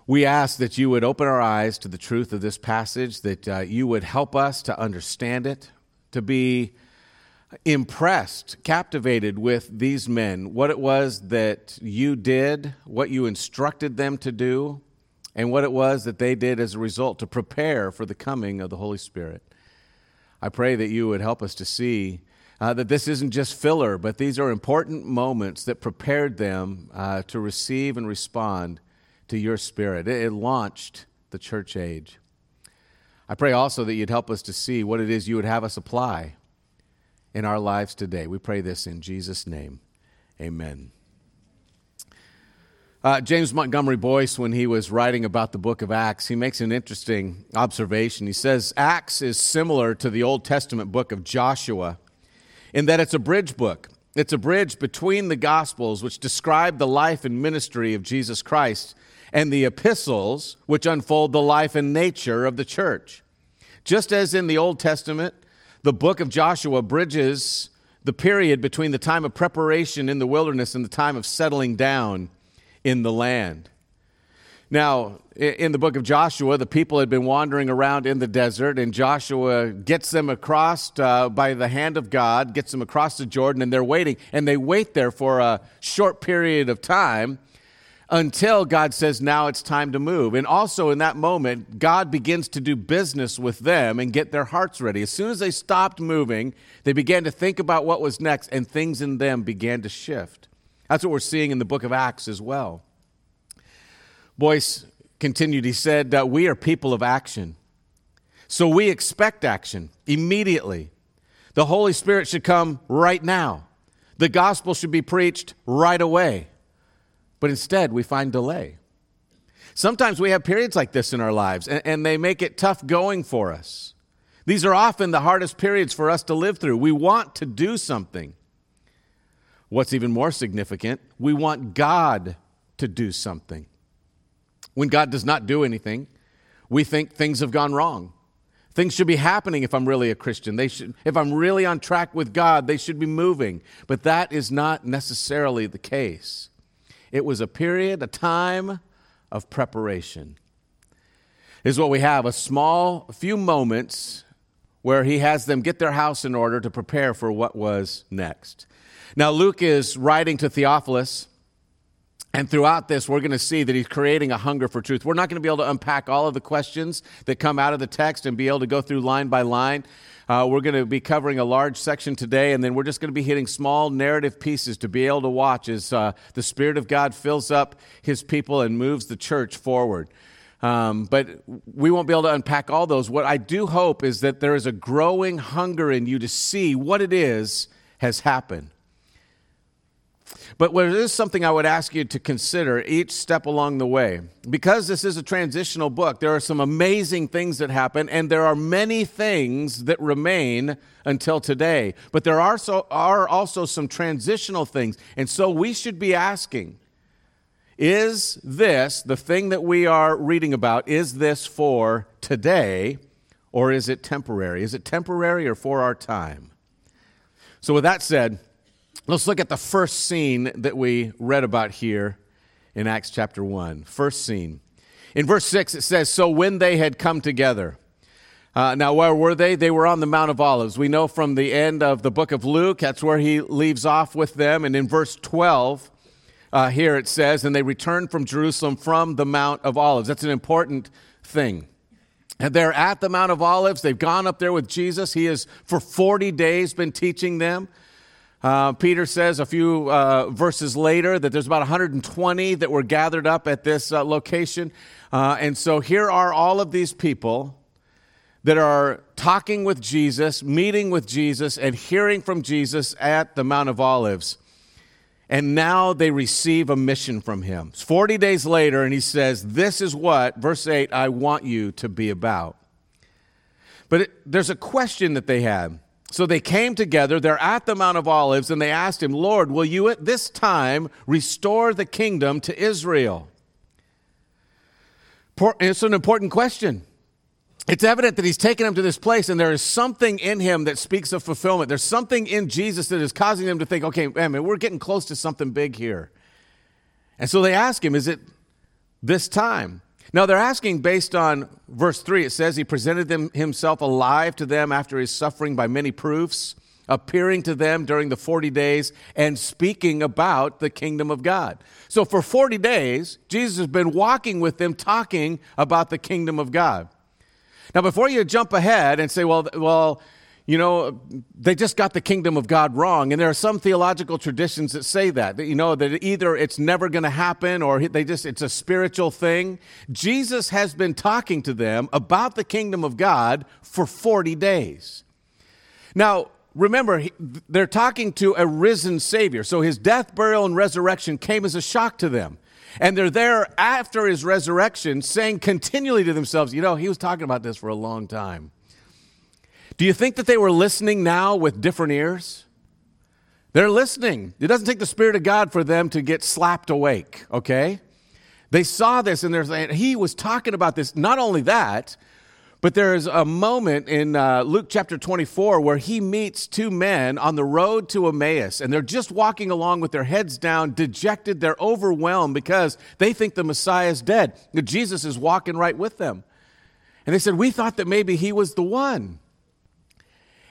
we 0.07 0.25
ask 0.25 0.57
that 0.57 0.77
you 0.77 0.89
would 0.89 1.03
open 1.03 1.27
our 1.27 1.41
eyes 1.41 1.77
to 1.79 1.87
the 1.87 1.97
truth 1.97 2.33
of 2.33 2.41
this 2.41 2.57
passage, 2.57 3.21
that 3.21 3.47
uh, 3.47 3.59
you 3.59 3.85
would 3.85 4.03
help 4.03 4.35
us 4.35 4.63
to 4.63 4.79
understand 4.79 5.45
it, 5.45 5.71
to 6.11 6.21
be 6.21 6.73
impressed, 7.65 8.63
captivated 8.63 9.39
with 9.39 9.79
these 9.79 10.07
men, 10.07 10.53
what 10.53 10.69
it 10.69 10.79
was 10.79 11.29
that 11.29 11.79
you 11.81 12.15
did, 12.15 12.75
what 12.85 13.09
you 13.09 13.25
instructed 13.25 13.97
them 13.97 14.17
to 14.19 14.31
do, 14.31 14.81
and 15.35 15.51
what 15.51 15.63
it 15.63 15.71
was 15.71 16.03
that 16.03 16.19
they 16.19 16.35
did 16.35 16.59
as 16.59 16.75
a 16.75 16.79
result 16.79 17.19
to 17.19 17.27
prepare 17.27 17.91
for 17.91 18.05
the 18.05 18.15
coming 18.15 18.61
of 18.61 18.69
the 18.69 18.77
Holy 18.77 18.97
Spirit. 18.97 19.41
I 20.41 20.49
pray 20.49 20.75
that 20.75 20.89
you 20.89 21.07
would 21.07 21.21
help 21.21 21.41
us 21.41 21.55
to 21.55 21.65
see 21.65 22.21
uh, 22.61 22.73
that 22.73 22.87
this 22.87 23.07
isn't 23.07 23.31
just 23.31 23.59
filler, 23.59 23.97
but 23.97 24.17
these 24.17 24.37
are 24.37 24.49
important 24.49 25.05
moments 25.05 25.63
that 25.63 25.75
prepared 25.75 26.37
them 26.37 26.89
uh, 26.93 27.23
to 27.23 27.39
receive 27.39 27.97
and 27.97 28.07
respond 28.07 28.79
to 29.27 29.37
your 29.37 29.57
spirit. 29.57 30.07
It, 30.07 30.23
it 30.23 30.31
launched 30.31 31.05
the 31.29 31.39
church 31.39 31.75
age. 31.75 32.19
I 33.27 33.35
pray 33.35 33.53
also 33.53 33.83
that 33.85 33.93
you'd 33.93 34.09
help 34.09 34.29
us 34.29 34.41
to 34.43 34.53
see 34.53 34.83
what 34.83 34.99
it 34.99 35.09
is 35.09 35.27
you 35.27 35.35
would 35.35 35.45
have 35.45 35.63
us 35.63 35.77
apply 35.77 36.35
in 37.33 37.45
our 37.45 37.59
lives 37.59 37.95
today. 37.95 38.27
We 38.27 38.39
pray 38.39 38.61
this 38.61 38.87
in 38.87 39.01
Jesus' 39.01 39.45
name. 39.45 39.79
Amen. 40.41 40.91
Uh, 43.01 43.21
James 43.21 43.53
Montgomery 43.53 43.95
Boice, 43.95 44.37
when 44.37 44.51
he 44.51 44.67
was 44.67 44.91
writing 44.91 45.23
about 45.23 45.53
the 45.53 45.57
book 45.57 45.81
of 45.81 45.89
Acts, 45.89 46.27
he 46.27 46.35
makes 46.35 46.59
an 46.59 46.71
interesting 46.71 47.45
observation. 47.55 48.27
He 48.27 48.33
says 48.33 48.73
Acts 48.75 49.21
is 49.21 49.39
similar 49.39 49.95
to 49.95 50.09
the 50.09 50.21
Old 50.23 50.43
Testament 50.43 50.91
book 50.91 51.13
of 51.13 51.23
Joshua 51.23 51.97
in 52.73 52.87
that 52.87 52.99
it's 52.99 53.13
a 53.13 53.19
bridge 53.19 53.55
book. 53.55 53.89
It's 54.15 54.33
a 54.33 54.37
bridge 54.37 54.79
between 54.79 55.29
the 55.29 55.35
Gospels, 55.35 56.03
which 56.03 56.19
describe 56.19 56.77
the 56.77 56.87
life 56.87 57.23
and 57.23 57.41
ministry 57.41 57.93
of 57.93 58.03
Jesus 58.03 58.41
Christ, 58.41 58.95
and 59.31 59.53
the 59.53 59.65
epistles, 59.65 60.57
which 60.65 60.85
unfold 60.85 61.31
the 61.31 61.41
life 61.41 61.75
and 61.75 61.93
nature 61.93 62.45
of 62.45 62.57
the 62.57 62.65
church. 62.65 63.23
Just 63.83 64.11
as 64.11 64.33
in 64.33 64.47
the 64.47 64.57
Old 64.57 64.79
Testament, 64.79 65.33
the 65.83 65.93
book 65.93 66.19
of 66.19 66.29
Joshua 66.29 66.81
bridges 66.81 67.69
the 68.03 68.13
period 68.13 68.61
between 68.61 68.91
the 68.91 68.97
time 68.97 69.25
of 69.25 69.33
preparation 69.33 70.09
in 70.09 70.19
the 70.19 70.27
wilderness 70.27 70.75
and 70.75 70.83
the 70.83 70.89
time 70.89 71.15
of 71.15 71.25
settling 71.25 71.75
down 71.75 72.29
in 72.83 73.03
the 73.03 73.11
land. 73.11 73.69
Now, 74.71 75.19
in 75.35 75.71
the 75.71 75.79
book 75.79 75.95
of 75.95 76.03
Joshua, 76.03 76.57
the 76.57 76.65
people 76.65 76.99
had 76.99 77.09
been 77.09 77.25
wandering 77.25 77.69
around 77.69 78.05
in 78.05 78.19
the 78.19 78.27
desert, 78.27 78.77
and 78.77 78.93
Joshua 78.93 79.71
gets 79.71 80.11
them 80.11 80.29
across 80.29 80.91
uh, 80.99 81.27
by 81.29 81.55
the 81.55 81.67
hand 81.67 81.97
of 81.97 82.09
God, 82.09 82.53
gets 82.53 82.71
them 82.71 82.81
across 82.81 83.17
the 83.17 83.25
Jordan, 83.25 83.63
and 83.63 83.73
they're 83.73 83.83
waiting. 83.83 84.17
And 84.31 84.47
they 84.47 84.57
wait 84.57 84.93
there 84.93 85.11
for 85.11 85.39
a 85.39 85.61
short 85.79 86.21
period 86.21 86.69
of 86.69 86.81
time 86.81 87.39
until 88.11 88.65
God 88.65 88.93
says, 88.93 89.21
now 89.21 89.47
it's 89.47 89.61
time 89.61 89.91
to 89.91 89.99
move. 89.99 90.33
And 90.33 90.47
also 90.47 90.89
in 90.89 90.97
that 90.97 91.15
moment, 91.15 91.77
God 91.77 92.09
begins 92.09 92.47
to 92.49 92.61
do 92.61 92.75
business 92.75 93.37
with 93.37 93.59
them 93.59 93.99
and 93.99 94.11
get 94.11 94.31
their 94.31 94.45
hearts 94.45 94.81
ready. 94.81 95.03
As 95.03 95.11
soon 95.11 95.29
as 95.29 95.39
they 95.39 95.51
stopped 95.51 95.99
moving, 95.99 96.53
they 96.83 96.93
began 96.93 97.23
to 97.25 97.31
think 97.31 97.59
about 97.59 97.85
what 97.85 98.01
was 98.01 98.19
next, 98.19 98.47
and 98.51 98.67
things 98.67 99.01
in 99.01 99.19
them 99.19 99.43
began 99.43 99.81
to 99.83 99.89
shift. 99.89 100.47
That's 100.89 101.03
what 101.03 101.11
we're 101.11 101.19
seeing 101.19 101.51
in 101.51 101.59
the 101.59 101.65
book 101.65 101.83
of 101.83 101.91
Acts 101.91 102.27
as 102.27 102.41
well. 102.41 102.81
Boice 104.39 104.85
continued, 105.19 105.65
he 105.65 105.73
said, 105.73 106.11
We 106.23 106.47
are 106.47 106.55
people 106.55 106.93
of 106.93 107.03
action. 107.03 107.57
So 108.47 108.67
we 108.67 108.89
expect 108.89 109.45
action 109.45 109.91
immediately. 110.07 110.89
The 111.53 111.65
Holy 111.65 111.93
Spirit 111.93 112.27
should 112.27 112.43
come 112.43 112.79
right 112.87 113.23
now. 113.23 113.67
The 114.17 114.29
gospel 114.29 114.73
should 114.73 114.91
be 114.91 115.03
preached 115.03 115.53
right 115.67 116.01
away. 116.01 116.47
But 117.39 117.49
instead, 117.49 117.93
we 117.93 118.03
find 118.03 118.31
delay. 118.31 118.77
Sometimes 119.73 120.19
we 120.19 120.31
have 120.31 120.43
periods 120.43 120.75
like 120.75 120.91
this 120.91 121.13
in 121.13 121.21
our 121.21 121.31
lives, 121.31 121.67
and, 121.67 121.81
and, 121.85 122.05
they 122.05 122.17
make 122.17 122.41
it 122.41 122.57
tough 122.57 122.85
going 122.85 123.23
for 123.23 123.53
us. 123.53 123.93
These 124.45 124.65
are 124.65 124.73
often 124.73 125.11
the 125.11 125.21
hardest 125.21 125.57
periods 125.57 125.93
for 125.93 126.09
us 126.09 126.23
to 126.23 126.33
live 126.33 126.57
through. 126.57 126.77
We 126.77 126.91
want 126.91 127.35
to 127.35 127.45
do 127.45 127.77
something. 127.77 128.33
What's 129.69 129.93
even 129.93 130.11
more 130.11 130.31
significant, 130.31 130.99
we 131.19 131.33
want 131.33 131.75
God 131.75 132.35
to 132.77 132.87
do 132.87 133.11
something. 133.11 133.67
When 134.73 134.89
God 134.89 135.11
does 135.11 135.23
not 135.23 135.45
do 135.45 135.63
anything, 135.63 136.07
we 136.69 136.83
think 136.83 137.13
things 137.13 137.39
have 137.39 137.51
gone 137.51 137.73
wrong. 137.73 138.13
Things 138.73 138.93
should 138.93 139.07
be 139.07 139.17
happening 139.17 139.63
if 139.63 139.73
I'm 139.73 139.87
really 139.87 140.11
a 140.11 140.15
Christian. 140.15 140.55
They 140.55 140.67
should, 140.67 140.93
if 141.03 141.17
I'm 141.17 141.33
really 141.33 141.65
on 141.65 141.79
track 141.79 142.13
with 142.15 142.33
God, 142.33 142.67
they 142.67 142.77
should 142.77 142.99
be 142.99 143.05
moving. 143.05 143.61
But 143.87 144.03
that 144.03 144.31
is 144.31 144.51
not 144.51 144.85
necessarily 144.85 145.67
the 145.67 145.79
case. 145.79 146.48
It 147.11 147.25
was 147.25 147.41
a 147.41 147.47
period, 147.47 148.03
a 148.03 148.07
time 148.07 148.79
of 149.31 149.49
preparation. 149.49 150.37
Is 151.63 151.79
what 151.79 151.89
we 151.89 151.99
have 151.99 152.25
a 152.25 152.31
small, 152.31 153.09
few 153.11 153.35
moments 153.35 154.23
where 154.81 155.03
he 155.03 155.19
has 155.19 155.45
them 155.45 155.61
get 155.61 155.79
their 155.79 155.91
house 155.91 156.23
in 156.23 156.33
order 156.33 156.61
to 156.61 156.69
prepare 156.69 157.13
for 157.13 157.31
what 157.31 157.55
was 157.55 158.05
next. 158.09 158.65
Now, 159.15 159.31
Luke 159.31 159.61
is 159.61 159.97
writing 159.97 160.37
to 160.37 160.49
Theophilus, 160.49 161.27
and 162.33 162.49
throughout 162.49 162.87
this, 162.87 163.09
we're 163.09 163.21
going 163.21 163.31
to 163.31 163.39
see 163.39 163.63
that 163.63 163.75
he's 163.75 163.87
creating 163.87 164.31
a 164.31 164.37
hunger 164.37 164.67
for 164.67 164.81
truth. 164.81 165.03
We're 165.03 165.15
not 165.15 165.29
going 165.29 165.35
to 165.37 165.41
be 165.41 165.49
able 165.49 165.57
to 165.57 165.69
unpack 165.69 166.09
all 166.09 166.27
of 166.27 166.35
the 166.35 166.41
questions 166.41 167.01
that 167.25 167.37
come 167.37 167.57
out 167.57 167.73
of 167.73 167.79
the 167.79 167.87
text 167.87 168.25
and 168.25 168.37
be 168.37 168.47
able 168.47 168.59
to 168.59 168.67
go 168.67 168.81
through 168.81 169.01
line 169.01 169.29
by 169.29 169.41
line. 169.41 169.83
Uh, 170.27 170.45
we're 170.47 170.61
going 170.61 170.75
to 170.75 170.85
be 170.85 170.99
covering 170.99 171.39
a 171.39 171.43
large 171.43 171.75
section 171.75 172.15
today, 172.15 172.53
and 172.53 172.63
then 172.63 172.75
we're 172.75 172.83
just 172.83 173.01
going 173.01 173.09
to 173.09 173.13
be 173.13 173.23
hitting 173.23 173.47
small 173.47 173.89
narrative 173.89 174.39
pieces 174.39 174.77
to 174.77 174.87
be 174.87 175.07
able 175.07 175.23
to 175.23 175.29
watch 175.29 175.67
as 175.69 175.91
uh, 175.91 176.11
the 176.35 176.43
Spirit 176.43 176.77
of 176.77 176.87
God 176.87 177.15
fills 177.15 177.49
up 177.49 177.75
his 178.03 178.21
people 178.21 178.61
and 178.61 178.77
moves 178.77 179.07
the 179.07 179.15
church 179.15 179.57
forward. 179.57 180.07
Um, 180.61 181.05
but 181.05 181.41
we 181.73 181.89
won't 181.89 182.07
be 182.07 182.13
able 182.13 182.23
to 182.23 182.33
unpack 182.33 182.69
all 182.69 182.85
those. 182.85 183.09
What 183.09 183.25
I 183.25 183.37
do 183.37 183.65
hope 183.65 184.03
is 184.03 184.21
that 184.21 184.39
there 184.39 184.53
is 184.53 184.67
a 184.67 184.71
growing 184.71 185.39
hunger 185.39 185.91
in 185.91 186.05
you 186.05 186.19
to 186.19 186.27
see 186.27 186.75
what 186.75 187.01
it 187.01 187.11
is 187.11 187.67
has 187.97 188.19
happened. 188.19 188.69
But 190.57 190.73
there 190.73 190.89
is 190.89 191.13
something 191.13 191.45
I 191.45 191.51
would 191.51 191.65
ask 191.65 191.95
you 191.95 192.03
to 192.05 192.19
consider 192.19 192.81
each 192.81 193.11
step 193.11 193.45
along 193.45 193.77
the 193.77 193.87
way. 193.87 194.21
Because 194.49 194.87
this 194.87 195.03
is 195.03 195.17
a 195.17 195.23
transitional 195.23 195.89
book, 195.89 196.19
there 196.19 196.35
are 196.35 196.39
some 196.39 196.59
amazing 196.59 197.29
things 197.29 197.59
that 197.59 197.69
happen, 197.69 198.09
and 198.09 198.29
there 198.29 198.45
are 198.45 198.55
many 198.55 199.05
things 199.05 199.85
that 199.85 199.99
remain 199.99 200.77
until 201.05 201.39
today. 201.39 201.93
But 202.11 202.23
there 202.23 202.41
are, 202.41 202.57
so, 202.57 202.87
are 202.91 203.27
also 203.27 203.65
some 203.65 203.87
transitional 203.87 204.65
things. 204.65 204.97
And 205.15 205.29
so 205.29 205.49
we 205.49 205.73
should 205.73 205.99
be 205.99 206.13
asking 206.13 206.77
is 207.79 208.35
this, 208.43 209.01
the 209.01 209.15
thing 209.15 209.49
that 209.49 209.63
we 209.63 209.85
are 209.85 210.17
reading 210.17 210.53
about, 210.53 210.89
is 210.89 211.13
this 211.13 211.45
for 211.45 212.09
today, 212.19 212.97
or 213.53 213.71
is 213.71 213.87
it 213.87 214.03
temporary? 214.03 214.63
Is 214.63 214.73
it 214.73 214.83
temporary 214.83 215.47
or 215.47 215.55
for 215.55 215.81
our 215.81 215.95
time? 215.95 216.51
So, 217.61 217.73
with 217.73 217.83
that 217.83 218.01
said, 218.01 218.39
Let's 219.09 219.25
look 219.25 219.39
at 219.39 219.49
the 219.49 219.57
first 219.57 220.01
scene 220.01 220.51
that 220.53 220.77
we 220.77 221.13
read 221.17 221.43
about 221.43 221.71
here 221.71 222.19
in 222.75 222.85
Acts 222.85 223.09
chapter 223.09 223.43
1. 223.43 223.85
First 223.85 224.23
scene. 224.23 224.59
In 225.15 225.25
verse 225.25 225.45
6, 225.45 225.73
it 225.73 225.81
says, 225.81 226.09
So 226.09 226.29
when 226.29 226.59
they 226.59 226.77
had 226.77 226.99
come 226.99 227.19
together. 227.19 227.79
Uh, 228.53 228.75
now, 228.75 228.93
where 228.93 229.15
were 229.15 229.33
they? 229.33 229.55
They 229.55 229.71
were 229.71 229.87
on 229.87 229.99
the 229.99 230.05
Mount 230.05 230.29
of 230.29 230.39
Olives. 230.39 230.77
We 230.77 230.89
know 230.89 231.07
from 231.07 231.33
the 231.33 231.51
end 231.51 231.81
of 231.81 232.03
the 232.03 232.11
book 232.11 232.31
of 232.31 232.45
Luke, 232.45 232.77
that's 232.77 233.01
where 233.01 233.17
he 233.17 233.41
leaves 233.41 233.83
off 233.83 234.13
with 234.13 234.35
them. 234.35 234.63
And 234.63 234.75
in 234.75 234.87
verse 234.87 235.15
12, 235.15 235.89
uh, 236.53 236.69
here 236.69 236.95
it 236.95 237.07
says, 237.07 237.43
And 237.43 237.55
they 237.55 237.63
returned 237.63 238.11
from 238.11 238.25
Jerusalem 238.25 238.75
from 238.75 239.15
the 239.15 239.25
Mount 239.25 239.61
of 239.63 239.75
Olives. 239.75 240.07
That's 240.07 240.23
an 240.23 240.29
important 240.29 240.91
thing. 241.23 241.67
And 242.39 242.53
they're 242.53 242.73
at 242.73 243.01
the 243.01 243.09
Mount 243.09 243.31
of 243.31 243.41
Olives. 243.41 243.81
They've 243.81 243.97
gone 243.97 244.27
up 244.27 244.37
there 244.37 244.53
with 244.53 244.67
Jesus. 244.67 245.13
He 245.13 245.25
has, 245.25 245.47
for 245.65 245.79
40 245.79 246.31
days, 246.31 246.75
been 246.75 246.91
teaching 246.91 247.39
them. 247.39 247.69
Uh, 248.41 248.71
Peter 248.71 249.05
says 249.05 249.39
a 249.39 249.45
few 249.45 249.91
uh, 249.91 250.29
verses 250.29 250.77
later 250.77 251.19
that 251.19 251.31
there's 251.31 251.47
about 251.47 251.59
120 251.59 252.55
that 252.55 252.71
were 252.71 252.83
gathered 252.83 253.27
up 253.27 253.47
at 253.47 253.63
this 253.63 253.91
uh, 253.91 254.03
location. 254.03 254.71
Uh, 255.11 255.37
and 255.39 255.57
so 255.57 255.81
here 255.81 256.09
are 256.09 256.31
all 256.31 256.61
of 256.61 256.71
these 256.71 256.93
people 256.93 257.59
that 258.45 258.57
are 258.57 259.03
talking 259.17 259.65
with 259.65 259.81
Jesus, 259.81 260.41
meeting 260.41 260.89
with 260.89 261.05
Jesus, 261.05 261.57
and 261.57 261.75
hearing 261.75 262.21
from 262.21 262.41
Jesus 262.41 262.95
at 262.99 263.35
the 263.35 263.43
Mount 263.43 263.67
of 263.67 263.81
Olives. 263.81 264.37
And 265.27 265.53
now 265.53 265.91
they 265.91 266.09
receive 266.09 266.69
a 266.69 266.77
mission 266.77 267.19
from 267.19 267.41
him. 267.41 267.69
It's 267.73 267.81
40 267.81 268.17
days 268.17 268.45
later, 268.45 268.83
and 268.83 268.93
he 268.93 269.01
says, 269.01 269.43
This 269.53 269.81
is 269.81 269.93
what, 269.93 270.37
verse 270.37 270.65
8, 270.65 270.93
I 270.93 271.09
want 271.09 271.43
you 271.43 271.71
to 271.73 271.89
be 271.89 272.09
about. 272.09 272.55
But 273.89 274.01
it, 274.01 274.11
there's 274.25 274.49
a 274.49 274.55
question 274.55 275.13
that 275.15 275.27
they 275.27 275.41
had. 275.41 275.79
So 276.11 276.25
they 276.25 276.39
came 276.39 276.73
together, 276.73 277.19
they're 277.19 277.41
at 277.41 277.65
the 277.65 277.75
Mount 277.75 277.97
of 277.97 278.07
Olives, 278.07 278.49
and 278.49 278.61
they 278.61 278.71
asked 278.71 279.03
him, 279.03 279.11
Lord, 279.11 279.51
will 279.51 279.65
you 279.65 279.89
at 279.89 280.05
this 280.05 280.29
time 280.29 280.89
restore 281.05 281.73
the 281.73 281.85
kingdom 281.85 282.41
to 282.41 282.59
Israel? 282.59 283.27
It's 285.59 285.83
an 285.83 285.93
important 285.93 286.31
question. 286.31 286.81
It's 287.67 287.83
evident 287.83 288.15
that 288.15 288.25
he's 288.25 288.37
taken 288.37 288.65
them 288.65 288.73
to 288.73 288.81
this 288.81 288.97
place, 288.97 289.29
and 289.29 289.39
there 289.39 289.51
is 289.51 289.61
something 289.61 290.17
in 290.17 290.39
him 290.39 290.63
that 290.63 290.79
speaks 290.79 291.13
of 291.13 291.21
fulfillment. 291.21 291.69
There's 291.69 291.83
something 291.83 292.25
in 292.25 292.49
Jesus 292.49 292.87
that 292.87 292.99
is 292.99 293.13
causing 293.13 293.45
them 293.45 293.59
to 293.59 293.65
think, 293.65 293.83
okay, 293.83 294.07
man, 294.07 294.43
we're 294.43 294.57
getting 294.57 294.79
close 294.79 295.05
to 295.05 295.15
something 295.15 295.51
big 295.51 295.75
here. 295.75 296.09
And 297.19 297.29
so 297.29 297.43
they 297.43 297.53
ask 297.53 297.85
him, 297.85 297.93
is 297.93 298.07
it 298.07 298.19
this 299.03 299.27
time? 299.27 299.81
Now 300.11 300.25
they're 300.25 300.37
asking 300.37 300.79
based 300.79 301.13
on 301.15 301.49
verse 301.67 302.01
3. 302.01 302.25
It 302.25 302.31
says 302.31 302.55
he 302.55 302.63
presented 302.63 303.07
them, 303.07 303.29
himself 303.33 303.81
alive 303.81 304.35
to 304.37 304.45
them 304.45 304.71
after 304.71 304.97
his 304.97 305.11
suffering 305.11 305.55
by 305.55 305.67
many 305.67 305.91
proofs, 305.91 306.55
appearing 306.87 307.43
to 307.43 307.53
them 307.53 307.85
during 307.85 308.09
the 308.09 308.17
40 308.17 308.49
days 308.49 308.91
and 309.15 309.37
speaking 309.37 310.01
about 310.01 310.59
the 310.59 310.69
kingdom 310.69 311.11
of 311.11 311.21
God. 311.21 311.59
So 311.87 312.05
for 312.05 312.21
40 312.21 312.57
days, 312.57 313.19
Jesus 313.29 313.57
has 313.57 313.67
been 313.67 313.91
walking 313.91 314.39
with 314.39 314.57
them 314.57 314.73
talking 314.73 315.39
about 315.57 315.91
the 315.91 315.99
kingdom 315.99 316.39
of 316.39 316.51
God. 316.51 316.89
Now 317.75 317.81
before 317.81 318.09
you 318.09 318.23
jump 318.23 318.51
ahead 318.53 318.99
and 318.99 319.11
say, 319.11 319.23
well, 319.23 319.47
well, 319.55 320.01
you 320.49 320.57
know, 320.57 320.99
they 321.39 321.53
just 321.53 321.77
got 321.77 321.93
the 321.93 322.01
kingdom 322.01 322.35
of 322.35 322.47
God 322.47 322.75
wrong. 322.75 323.13
And 323.13 323.21
there 323.21 323.29
are 323.29 323.35
some 323.35 323.59
theological 323.59 324.17
traditions 324.17 324.71
that 324.71 324.83
say 324.83 325.11
that, 325.11 325.37
that 325.37 325.45
you 325.45 325.53
know, 325.53 325.75
that 325.75 326.03
either 326.03 326.35
it's 326.35 326.57
never 326.57 326.89
going 326.89 327.03
to 327.03 327.11
happen 327.11 327.61
or 327.61 327.87
they 327.87 328.03
just, 328.03 328.25
it's 328.25 328.41
a 328.41 328.49
spiritual 328.49 329.11
thing. 329.11 329.59
Jesus 329.91 330.49
has 330.49 330.73
been 330.73 330.95
talking 330.95 331.43
to 331.43 331.53
them 331.53 331.87
about 331.93 332.33
the 332.33 332.43
kingdom 332.43 332.83
of 332.83 332.97
God 332.97 333.45
for 333.61 333.85
40 333.85 334.33
days. 334.33 335.03
Now, 335.93 336.31
remember, 336.55 337.03
they're 337.47 337.67
talking 337.67 338.11
to 338.13 338.33
a 338.35 338.47
risen 338.47 338.99
Savior. 338.99 339.43
So 339.43 339.61
his 339.61 339.77
death, 339.77 340.15
burial, 340.15 340.45
and 340.45 340.55
resurrection 340.55 341.19
came 341.19 341.45
as 341.45 341.53
a 341.53 341.61
shock 341.61 341.99
to 341.99 342.09
them. 342.09 342.39
And 342.79 342.97
they're 342.97 343.11
there 343.11 343.53
after 343.59 344.07
his 344.07 344.25
resurrection 344.25 345.03
saying 345.03 345.41
continually 345.41 346.05
to 346.05 346.13
themselves, 346.13 346.55
you 346.55 346.63
know, 346.63 346.75
he 346.75 346.89
was 346.89 346.97
talking 346.97 347.23
about 347.23 347.43
this 347.43 347.55
for 347.55 347.69
a 347.69 347.75
long 347.75 348.07
time. 348.07 348.49
Do 349.79 349.85
you 349.85 349.93
think 349.93 350.17
that 350.17 350.25
they 350.25 350.35
were 350.35 350.51
listening 350.51 351.03
now 351.03 351.37
with 351.37 351.61
different 351.61 351.93
ears? 351.93 352.43
They're 353.53 353.69
listening. 353.69 354.33
It 354.37 354.47
doesn't 354.47 354.67
take 354.67 354.79
the 354.79 354.85
Spirit 354.85 355.15
of 355.15 355.23
God 355.23 355.53
for 355.53 355.63
them 355.63 355.89
to 355.91 356.01
get 356.01 356.21
slapped 356.21 356.69
awake, 356.69 357.25
okay? 357.31 357.79
They 358.51 358.63
saw 358.63 359.01
this 359.01 359.23
and 359.23 359.33
they're 359.33 359.45
saying, 359.45 359.69
he 359.69 359.95
was 359.95 360.13
talking 360.13 360.53
about 360.53 360.75
this. 360.75 360.97
Not 360.97 361.17
only 361.17 361.39
that, 361.43 361.95
but 362.59 362.73
there's 362.73 363.07
a 363.07 363.23
moment 363.23 363.87
in 363.87 364.17
uh, 364.17 364.41
Luke 364.41 364.65
chapter 364.67 364.97
24 364.97 365.61
where 365.61 365.77
he 365.77 366.01
meets 366.01 366.45
two 366.45 366.69
men 366.69 367.17
on 367.17 367.37
the 367.37 367.45
road 367.45 367.87
to 367.89 368.09
Emmaus, 368.09 368.59
and 368.59 368.73
they're 368.73 368.81
just 368.81 369.13
walking 369.13 369.49
along 369.49 369.79
with 369.79 369.93
their 369.93 370.03
heads 370.03 370.37
down, 370.37 370.73
dejected. 370.73 371.39
They're 371.39 371.55
overwhelmed 371.57 372.33
because 372.33 372.77
they 372.97 373.13
think 373.13 373.33
the 373.33 373.45
Messiah 373.45 373.91
is 373.91 374.01
dead. 374.01 374.33
Jesus 374.61 375.05
is 375.05 375.17
walking 375.17 375.55
right 375.55 375.77
with 375.77 375.97
them. 375.97 376.25
And 377.05 377.15
they 377.15 377.19
said, 377.19 377.35
We 377.35 377.49
thought 377.49 377.77
that 377.77 377.87
maybe 377.87 378.17
he 378.17 378.33
was 378.33 378.55
the 378.55 378.63
one. 378.63 379.19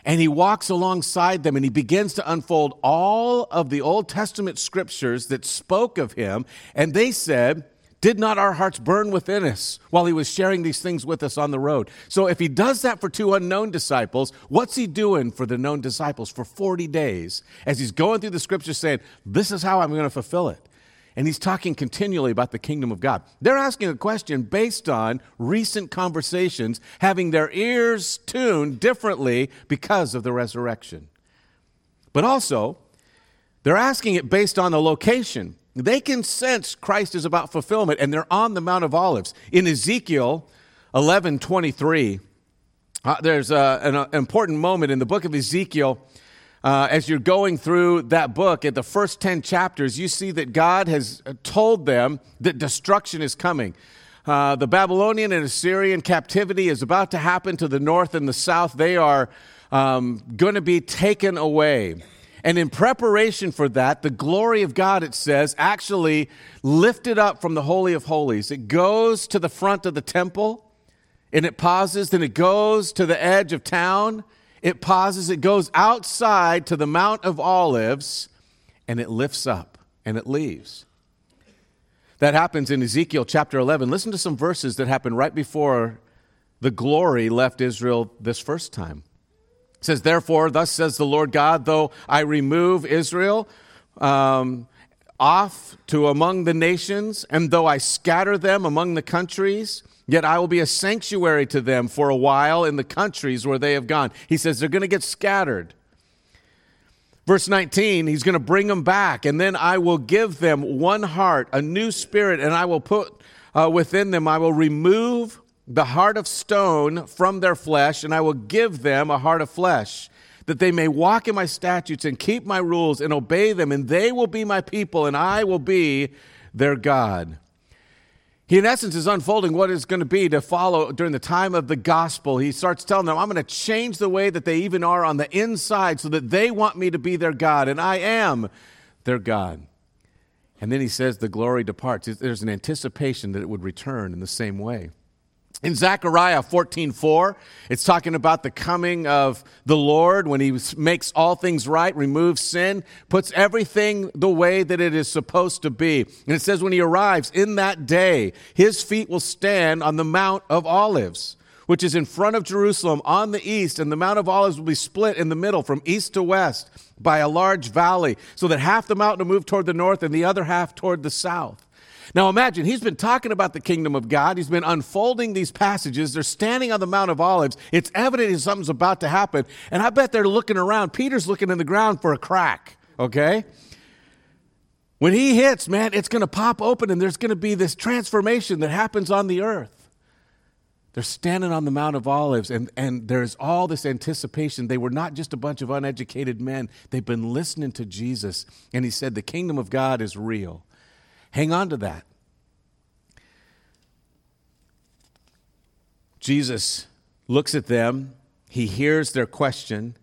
And 0.09 0.23
he 0.23 0.27
walks 0.27 0.71
alongside 0.71 1.43
them 1.43 1.55
and 1.55 1.63
he 1.63 1.69
begins 1.69 2.15
to 2.15 2.33
unfold 2.33 2.79
all 2.83 3.47
of 3.51 3.69
the 3.69 3.83
Old 3.83 4.09
Testament 4.09 4.59
scriptures 4.59 5.27
that 5.27 5.45
spoke 5.45 5.99
of 5.99 6.13
him. 6.13 6.47
And 6.75 6.95
they 6.95 7.13
said, 7.13 7.65
Did 8.01 8.19
not 8.19 8.39
our 8.39 8.55
hearts 8.55 8.79
burn 8.79 9.11
within 9.11 9.45
us 9.45 9.79
while 9.91 10.07
he 10.07 10.15
was 10.15 10.27
sharing 10.27 10.63
these 10.63 10.81
things 10.81 11.05
with 11.05 11.23
us 11.23 11.37
on 11.37 11.51
the 11.51 11.59
road? 11.59 11.91
So 12.09 12.27
if 12.27 12.39
he 12.39 12.49
does 12.49 12.81
that 12.83 13.03
for 13.03 13.11
two 13.11 13.35
unknown 13.35 13.71
disciples, 13.71 14.33
what's 14.49 14.77
he 14.77 14.87
doing 14.87 15.31
for 15.31 15.45
the 15.45 15.59
known 15.59 15.83
disciples 15.83 16.31
for 16.31 16.43
40 16.43 16.87
days 16.87 17.43
as 17.67 17.79
he's 17.79 17.93
going 17.93 18.23
through 18.23 18.31
the 18.31 18.41
scriptures 18.41 18.79
saying, 18.79 19.01
This 19.27 19.53
is 19.53 19.63
how 19.63 19.83
I'm 19.83 19.91
going 19.91 20.05
to 20.05 20.11
fulfill 20.11 20.49
it? 20.49 20.68
And 21.17 21.27
he's 21.27 21.39
talking 21.39 21.75
continually 21.75 22.31
about 22.31 22.53
the 22.53 22.59
kingdom 22.59 22.93
of 22.93 23.01
God. 23.01 23.23
They're 23.41 23.57
asking 23.57 23.89
a 23.89 23.97
question 23.97 24.43
based 24.43 24.89
on 24.89 25.21
recent 25.39 25.91
conversations, 25.91 26.81
having 27.01 27.31
their 27.31 27.51
ears 27.53 28.19
tuned 28.19 28.81
differently 28.81 29.51
because 29.67 30.15
of 30.15 30.23
the 30.23 30.33
resurrection. 30.33 31.09
But 32.13 32.25
also, 32.25 32.79
they're 33.63 33.77
asking 33.77 34.15
it 34.15 34.31
based 34.31 34.59
on 34.59 34.73
the 34.73 34.81
location. 34.81 35.57
They 35.75 36.01
can 36.01 36.23
sense 36.23 36.75
Christ 36.75 37.15
is 37.15 37.25
about 37.25 37.53
fulfillment, 37.53 38.01
and 38.01 38.13
they're 38.13 38.33
on 38.33 38.55
the 38.55 38.61
Mount 38.61 38.85
of 38.85 38.95
Olives. 38.95 39.35
In 39.53 39.67
Ezekiel 39.67 40.49
11 40.95 41.39
23, 41.39 42.21
uh, 43.05 43.17
there's 43.21 43.51
a, 43.51 43.81
an, 43.83 43.95
an 43.95 44.09
important 44.13 44.59
moment 44.59 44.91
in 44.91 44.99
the 44.99 45.07
book 45.07 45.25
of 45.25 45.35
Ezekiel 45.35 45.99
uh, 46.69 46.87
as 46.91 47.09
you're 47.09 47.19
going 47.19 47.57
through 47.57 48.03
that 48.03 48.35
book, 48.35 48.63
at 48.63 48.75
the 48.75 48.83
first 48.83 49.23
10 49.23 49.41
chapters, 49.41 49.99
you 49.99 50.07
see 50.07 50.31
that 50.33 50.53
God 50.53 50.87
has 50.87 51.23
told 51.43 51.87
them 51.87 52.21
that 52.43 52.59
destruction 52.59 53.23
is 53.23 53.35
coming. 53.35 53.75
Uh, 54.27 54.55
the 54.55 54.69
Babylonian 54.69 55.33
and 55.33 55.47
Assyrian 55.47 56.03
captivity 56.03 56.69
is 56.69 56.83
about 56.83 57.11
to 57.13 57.17
happen 57.17 57.57
to 57.57 57.69
the 57.69 57.81
north 57.81 58.15
and 58.15 58.29
the 58.29 58.35
south. 58.35 58.75
They 58.75 58.99
are 58.99 59.31
um, 59.73 60.23
going 60.37 60.57
to 60.57 60.61
be 60.61 60.83
taken 60.83 61.39
away. 61.39 62.03
And 62.45 62.59
in 62.59 62.69
preparation 62.69 63.51
for 63.51 63.71
that, 63.71 64.03
the 64.03 64.11
glory 64.11 64.61
of 64.61 64.75
God, 64.75 65.03
it 65.03 65.15
says, 65.15 65.55
actually 65.57 66.29
lifted 66.63 67.19
up 67.19 67.41
from 67.41 67.55
the 67.55 67.63
Holy 67.63 67.95
of 67.95 68.05
Holies. 68.05 68.51
It 68.51 68.69
goes 68.69 69.27
to 69.29 69.39
the 69.39 69.49
front 69.49 69.87
of 69.87 69.95
the 69.95 70.03
temple 70.03 70.71
and 71.33 71.47
it 71.47 71.57
pauses, 71.57 72.11
then 72.11 72.23
it 72.23 72.35
goes 72.35 72.93
to 72.93 73.07
the 73.07 73.23
edge 73.23 73.55
of 73.55 73.65
town 73.65 74.23
it 74.63 74.81
pauses, 74.81 75.31
it 75.31 75.41
goes 75.41 75.71
outside 75.75 76.67
to 76.67 76.77
the 76.77 76.87
Mount 76.87 77.25
of 77.25 77.39
Olives, 77.39 78.29
and 78.87 79.01
it 79.01 79.11
lifts 79.11 79.47
up 79.47 79.79
and 80.05 80.17
it 80.17 80.27
leaves. 80.27 80.87
That 82.19 82.35
happens 82.35 82.71
in 82.71 82.83
Ezekiel 82.83 83.25
chapter 83.25 83.59
11. 83.59 83.91
Listen 83.91 84.11
to 84.11 84.19
some 84.19 84.37
verses 84.37 84.77
that 84.77 84.89
happen 84.89 85.15
right 85.15 85.35
before 85.35 86.01
the 86.61 86.71
glory 86.71 87.29
left 87.29 87.61
Israel 87.61 88.13
this 88.19 88.41
first 88.41 88.73
time. 88.73 89.05
It 89.77 89.85
says, 89.85 90.03
Therefore, 90.03 90.51
thus 90.51 90.71
says 90.73 90.97
the 90.97 91.07
Lord 91.07 91.31
God, 91.31 91.65
though 91.65 91.93
I 92.09 92.21
remove 92.21 92.85
Israel 92.85 93.49
um, 93.99 94.67
off 95.21 95.77
to 95.89 96.09
among 96.09 96.45
the 96.45 96.55
nations, 96.55 97.25
and 97.31 97.51
though 97.53 97.67
I 97.67 97.79
scatter 97.79 98.37
them 98.37 98.65
among 98.65 98.95
the 98.95 99.03
countries, 99.03 99.85
Yet 100.11 100.25
I 100.25 100.39
will 100.39 100.49
be 100.49 100.61
a 100.61 100.67
sanctuary 100.67 101.47
to 101.49 101.61
them 101.61 101.87
for 101.87 102.09
a 102.09 102.17
while 102.17 102.65
in 102.65 102.77
the 102.77 102.85
countries 102.85 103.47
where 103.47 103.59
they 103.59 103.75
have 103.75 103.87
gone. 103.87 104.11
He 104.27 104.39
says 104.39 104.59
they're 104.59 104.71
going 104.71 104.81
to 104.81 104.89
get 104.89 105.03
scattered. 105.03 105.75
Verse 107.27 107.47
19, 107.47 108.07
he's 108.07 108.23
going 108.23 108.33
to 108.33 108.39
bring 108.39 108.69
them 108.69 108.83
back, 108.83 109.27
and 109.27 109.39
then 109.39 109.55
I 109.55 109.77
will 109.77 109.99
give 109.99 110.39
them 110.39 110.79
one 110.79 111.03
heart, 111.03 111.51
a 111.53 111.61
new 111.61 111.91
spirit, 111.91 112.41
and 112.41 112.55
I 112.55 112.65
will 112.65 112.81
put 112.81 113.13
uh, 113.55 113.69
within 113.69 114.11
them, 114.11 114.27
I 114.27 114.39
will 114.39 114.53
remove 114.53 115.41
the 115.67 115.85
heart 115.85 116.17
of 116.17 116.27
stone 116.27 117.07
from 117.07 117.41
their 117.41 117.55
flesh, 117.55 118.03
and 118.03 118.15
I 118.15 118.23
will 118.23 118.33
give 118.33 118.81
them 118.81 119.11
a 119.11 119.19
heart 119.19 119.43
of 119.43 119.51
flesh, 119.51 120.09
that 120.47 120.59
they 120.59 120.73
may 120.73 120.89
walk 120.89 121.29
in 121.29 121.35
my 121.35 121.45
statutes 121.45 122.07
and 122.07 122.19
keep 122.19 122.47
my 122.47 122.59
rules 122.59 123.03
and 123.03 123.13
obey 123.13 123.53
them, 123.53 123.73
and 123.73 123.89
they 123.89 124.11
will 124.11 124.27
be 124.27 124.45
my 124.45 124.63
people, 124.63 125.05
and 125.05 125.15
I 125.15 125.45
will 125.45 125.59
be 125.59 126.11
their 126.55 126.77
God. 126.77 127.37
He, 128.49 128.57
in 128.57 128.65
essence, 128.65 128.95
is 128.95 129.07
unfolding 129.07 129.53
what 129.53 129.71
is 129.71 129.85
going 129.85 130.01
to 130.01 130.07
be 130.07 130.31
to 130.31 130.41
follow 130.41 130.91
during 130.91 131.13
the 131.13 131.19
time 131.19 131.55
of 131.55 131.69
the 131.69 131.77
gospel. 131.77 132.39
He 132.39 132.51
starts 132.51 132.83
telling 132.83 133.05
them, 133.05 133.19
I'm 133.19 133.29
going 133.29 133.37
to 133.37 133.43
change 133.43 133.99
the 133.99 134.09
way 134.09 134.31
that 134.31 134.47
they 134.47 134.57
even 134.61 134.83
are 134.83 135.05
on 135.05 135.19
the 135.19 135.31
inside 135.37 136.01
so 136.01 136.09
that 136.09 136.31
they 136.31 136.51
want 136.51 136.75
me 136.75 136.91
to 136.91 136.99
be 136.99 137.17
their 137.17 137.35
God, 137.35 137.69
and 137.69 137.79
I 137.79 137.97
am 137.97 138.49
their 139.05 139.19
God. 139.19 139.67
And 140.63 140.73
then 140.73 140.81
he 140.81 140.89
says, 140.89 141.19
The 141.19 141.29
glory 141.29 141.63
departs. 141.63 142.07
There's 142.07 142.43
an 142.43 142.49
anticipation 142.49 143.33
that 143.33 143.43
it 143.43 143.51
would 143.51 143.63
return 143.63 144.15
in 144.15 144.21
the 144.21 144.27
same 144.27 144.59
way. 144.59 144.91
In 145.61 145.75
Zechariah 145.75 146.43
14:4, 146.43 147.35
it's 147.69 147.83
talking 147.83 148.15
about 148.15 148.45
the 148.45 148.51
coming 148.51 149.09
of 149.09 149.43
the 149.67 149.77
Lord 149.77 150.29
when 150.29 150.41
he 150.41 150.57
makes 150.77 151.11
all 151.17 151.35
things 151.35 151.67
right, 151.67 151.95
removes 151.97 152.41
sin, 152.41 152.85
puts 153.09 153.33
everything 153.35 154.13
the 154.15 154.29
way 154.29 154.63
that 154.63 154.81
it 154.81 154.95
is 154.95 155.09
supposed 155.11 155.63
to 155.63 155.71
be. 155.71 156.03
And 156.27 156.37
it 156.37 156.43
says 156.43 156.63
when 156.63 156.73
he 156.73 156.81
arrives 156.81 157.33
in 157.35 157.57
that 157.57 157.87
day, 157.87 158.35
his 158.55 158.85
feet 158.85 159.11
will 159.11 159.19
stand 159.19 159.83
on 159.83 159.97
the 159.97 160.05
Mount 160.05 160.45
of 160.49 160.65
Olives, 160.65 161.37
which 161.67 161.83
is 161.83 161.97
in 161.97 162.05
front 162.05 162.37
of 162.37 162.45
Jerusalem 162.45 163.03
on 163.05 163.33
the 163.33 163.45
east, 163.45 163.81
and 163.81 163.91
the 163.91 163.97
Mount 163.97 164.21
of 164.21 164.29
Olives 164.29 164.59
will 164.59 164.67
be 164.67 164.77
split 164.77 165.17
in 165.17 165.29
the 165.29 165.35
middle 165.35 165.65
from 165.65 165.83
east 165.85 166.15
to 166.15 166.23
west 166.23 166.71
by 167.01 167.19
a 167.19 167.29
large 167.29 167.73
valley, 167.73 168.17
so 168.37 168.47
that 168.47 168.61
half 168.61 168.87
the 168.87 168.95
mountain 168.95 169.27
will 169.27 169.35
move 169.35 169.45
toward 169.45 169.67
the 169.67 169.75
north 169.75 170.05
and 170.05 170.15
the 170.15 170.25
other 170.25 170.45
half 170.45 170.77
toward 170.77 171.03
the 171.03 171.11
south. 171.11 171.65
Now 172.15 172.29
imagine, 172.29 172.65
he's 172.65 172.81
been 172.81 172.97
talking 172.97 173.33
about 173.33 173.53
the 173.53 173.61
kingdom 173.61 173.95
of 173.95 174.09
God. 174.09 174.37
He's 174.37 174.49
been 174.49 174.65
unfolding 174.65 175.33
these 175.33 175.51
passages. 175.51 176.15
They're 176.15 176.23
standing 176.23 176.73
on 176.73 176.81
the 176.81 176.87
Mount 176.87 177.11
of 177.11 177.21
Olives. 177.21 177.57
It's 177.73 177.91
evident 177.95 178.41
something's 178.41 178.69
about 178.69 179.01
to 179.01 179.09
happen. 179.09 179.47
And 179.71 179.83
I 179.83 179.91
bet 179.91 180.13
they're 180.13 180.29
looking 180.29 180.57
around. 180.57 180.93
Peter's 180.93 181.27
looking 181.27 181.51
in 181.51 181.59
the 181.59 181.65
ground 181.65 182.01
for 182.01 182.13
a 182.13 182.19
crack, 182.19 182.77
okay? 182.99 183.45
When 184.99 185.13
he 185.13 185.37
hits, 185.37 185.69
man, 185.69 185.91
it's 185.93 186.09
going 186.09 186.21
to 186.21 186.27
pop 186.27 186.61
open 186.61 186.91
and 186.91 187.01
there's 187.01 187.17
going 187.17 187.31
to 187.31 187.37
be 187.37 187.55
this 187.55 187.75
transformation 187.75 188.61
that 188.61 188.71
happens 188.71 189.11
on 189.11 189.27
the 189.27 189.43
earth. 189.43 189.79
They're 190.95 191.05
standing 191.05 191.53
on 191.53 191.65
the 191.65 191.71
Mount 191.71 191.95
of 191.95 192.09
Olives, 192.09 192.51
and, 192.51 192.71
and 192.77 193.07
there's 193.07 193.37
all 193.37 193.69
this 193.69 193.87
anticipation. 193.87 194.67
They 194.67 194.79
were 194.79 194.91
not 194.91 195.15
just 195.15 195.33
a 195.33 195.37
bunch 195.37 195.63
of 195.63 195.71
uneducated 195.71 196.41
men, 196.41 196.69
they've 196.91 197.05
been 197.05 197.33
listening 197.33 197.71
to 197.73 197.85
Jesus. 197.85 198.47
And 198.73 198.85
he 198.85 198.91
said, 198.91 199.15
The 199.15 199.23
kingdom 199.23 199.59
of 199.59 199.71
God 199.71 200.03
is 200.03 200.17
real. 200.17 200.65
Hang 201.31 201.53
on 201.53 201.69
to 201.71 201.77
that. 201.79 202.05
Jesus 206.21 206.87
looks 207.27 207.55
at 207.55 207.67
them, 207.67 208.15
he 208.49 208.67
hears 208.67 209.13
their 209.13 209.27
question, 209.27 209.97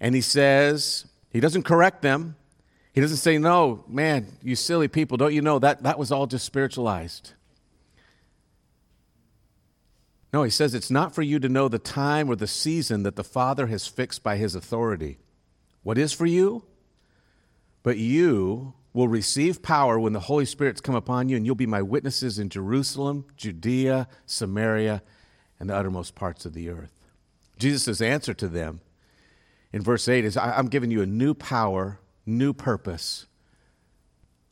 and 0.00 0.14
he 0.14 0.20
says, 0.20 1.06
he 1.30 1.40
doesn't 1.40 1.64
correct 1.64 2.02
them. 2.02 2.36
He 2.92 3.00
doesn't 3.00 3.16
say, 3.16 3.38
No, 3.38 3.84
man, 3.88 4.28
you 4.42 4.54
silly 4.54 4.86
people, 4.86 5.16
don't 5.16 5.34
you 5.34 5.42
know 5.42 5.58
that 5.58 5.82
that 5.82 5.98
was 5.98 6.12
all 6.12 6.28
just 6.28 6.44
spiritualized? 6.44 7.32
No, 10.32 10.44
he 10.44 10.50
says 10.50 10.74
it's 10.74 10.90
not 10.90 11.14
for 11.14 11.22
you 11.22 11.38
to 11.40 11.48
know 11.48 11.68
the 11.68 11.78
time 11.78 12.28
or 12.28 12.36
the 12.36 12.46
season 12.46 13.02
that 13.02 13.16
the 13.16 13.24
Father 13.24 13.66
has 13.66 13.86
fixed 13.86 14.22
by 14.22 14.36
his 14.36 14.54
authority. 14.54 15.18
What 15.82 15.98
is 15.98 16.12
for 16.12 16.26
you? 16.26 16.64
But 17.82 17.98
you 17.98 18.74
will 18.94 19.08
receive 19.08 19.60
power 19.60 19.98
when 19.98 20.14
the 20.14 20.20
Holy 20.20 20.46
Spirit's 20.46 20.80
come 20.80 20.94
upon 20.94 21.28
you, 21.28 21.36
and 21.36 21.44
you'll 21.44 21.54
be 21.56 21.66
my 21.66 21.82
witnesses 21.82 22.38
in 22.38 22.48
Jerusalem, 22.48 23.26
Judea, 23.36 24.08
Samaria, 24.24 25.02
and 25.60 25.68
the 25.68 25.76
uttermost 25.76 26.14
parts 26.14 26.46
of 26.46 26.54
the 26.54 26.70
earth. 26.70 27.00
Jesus' 27.58 28.00
answer 28.00 28.32
to 28.34 28.48
them 28.48 28.80
in 29.72 29.82
verse 29.82 30.08
8 30.08 30.24
is 30.24 30.36
I'm 30.36 30.68
giving 30.68 30.90
you 30.90 31.02
a 31.02 31.06
new 31.06 31.34
power, 31.34 31.98
new 32.24 32.52
purpose, 32.52 33.26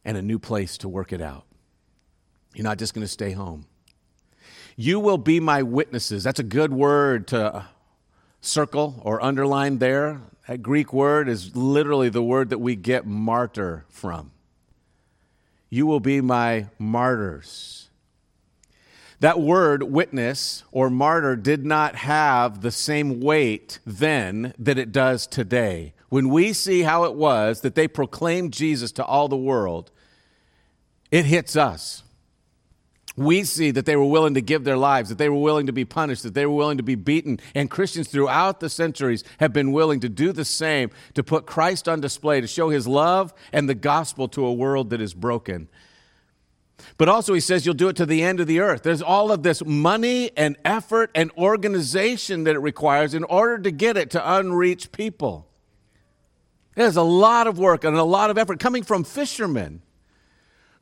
and 0.04 0.16
a 0.16 0.22
new 0.22 0.38
place 0.38 0.76
to 0.78 0.88
work 0.88 1.12
it 1.12 1.22
out. 1.22 1.46
You're 2.54 2.64
not 2.64 2.78
just 2.78 2.92
going 2.92 3.04
to 3.04 3.08
stay 3.08 3.30
home. 3.30 3.66
You 4.76 4.98
will 4.98 5.18
be 5.18 5.38
my 5.38 5.62
witnesses. 5.62 6.24
That's 6.24 6.40
a 6.40 6.44
good 6.44 6.72
word 6.72 7.28
to 7.28 7.66
circle 8.42 9.00
or 9.02 9.22
underline 9.22 9.78
there. 9.78 10.20
That 10.46 10.62
Greek 10.62 10.92
word 10.92 11.28
is 11.28 11.56
literally 11.56 12.10
the 12.10 12.22
word 12.22 12.50
that 12.50 12.58
we 12.58 12.76
get 12.76 13.06
martyr 13.06 13.86
from. 13.88 14.32
You 15.70 15.86
will 15.86 16.00
be 16.00 16.20
my 16.20 16.66
martyrs. 16.78 17.88
That 19.20 19.40
word, 19.40 19.84
witness 19.84 20.64
or 20.72 20.90
martyr, 20.90 21.36
did 21.36 21.64
not 21.64 21.94
have 21.94 22.60
the 22.60 22.72
same 22.72 23.20
weight 23.20 23.78
then 23.86 24.52
that 24.58 24.78
it 24.78 24.90
does 24.90 25.28
today. 25.28 25.94
When 26.08 26.28
we 26.28 26.52
see 26.52 26.82
how 26.82 27.04
it 27.04 27.14
was 27.14 27.60
that 27.60 27.76
they 27.76 27.86
proclaimed 27.86 28.52
Jesus 28.52 28.90
to 28.92 29.04
all 29.04 29.28
the 29.28 29.36
world, 29.36 29.92
it 31.12 31.24
hits 31.24 31.54
us 31.54 32.02
we 33.16 33.44
see 33.44 33.70
that 33.70 33.86
they 33.86 33.96
were 33.96 34.04
willing 34.04 34.34
to 34.34 34.40
give 34.40 34.64
their 34.64 34.76
lives, 34.76 35.08
that 35.08 35.18
they 35.18 35.28
were 35.28 35.40
willing 35.40 35.66
to 35.66 35.72
be 35.72 35.84
punished, 35.84 36.22
that 36.22 36.34
they 36.34 36.46
were 36.46 36.54
willing 36.54 36.78
to 36.78 36.82
be 36.82 36.94
beaten. 36.94 37.38
And 37.54 37.70
Christians 37.70 38.08
throughout 38.08 38.60
the 38.60 38.68
centuries 38.68 39.24
have 39.38 39.52
been 39.52 39.72
willing 39.72 40.00
to 40.00 40.08
do 40.08 40.32
the 40.32 40.44
same, 40.44 40.90
to 41.14 41.22
put 41.22 41.46
Christ 41.46 41.88
on 41.88 42.00
display, 42.00 42.40
to 42.40 42.46
show 42.46 42.70
his 42.70 42.86
love 42.86 43.34
and 43.52 43.68
the 43.68 43.74
gospel 43.74 44.28
to 44.28 44.46
a 44.46 44.52
world 44.52 44.90
that 44.90 45.00
is 45.00 45.14
broken. 45.14 45.68
But 46.98 47.08
also, 47.08 47.32
he 47.32 47.40
says 47.40 47.64
you'll 47.64 47.74
do 47.74 47.88
it 47.88 47.96
to 47.96 48.06
the 48.06 48.22
end 48.22 48.40
of 48.40 48.46
the 48.46 48.60
earth. 48.60 48.82
There's 48.82 49.02
all 49.02 49.30
of 49.30 49.42
this 49.42 49.64
money 49.64 50.30
and 50.36 50.56
effort 50.64 51.10
and 51.14 51.30
organization 51.38 52.44
that 52.44 52.56
it 52.56 52.60
requires 52.60 53.14
in 53.14 53.24
order 53.24 53.58
to 53.58 53.70
get 53.70 53.96
it 53.96 54.10
to 54.10 54.32
unreached 54.34 54.90
people. 54.90 55.46
There's 56.74 56.96
a 56.96 57.02
lot 57.02 57.46
of 57.46 57.58
work 57.58 57.84
and 57.84 57.96
a 57.96 58.02
lot 58.02 58.30
of 58.30 58.38
effort 58.38 58.58
coming 58.58 58.82
from 58.82 59.04
fishermen 59.04 59.82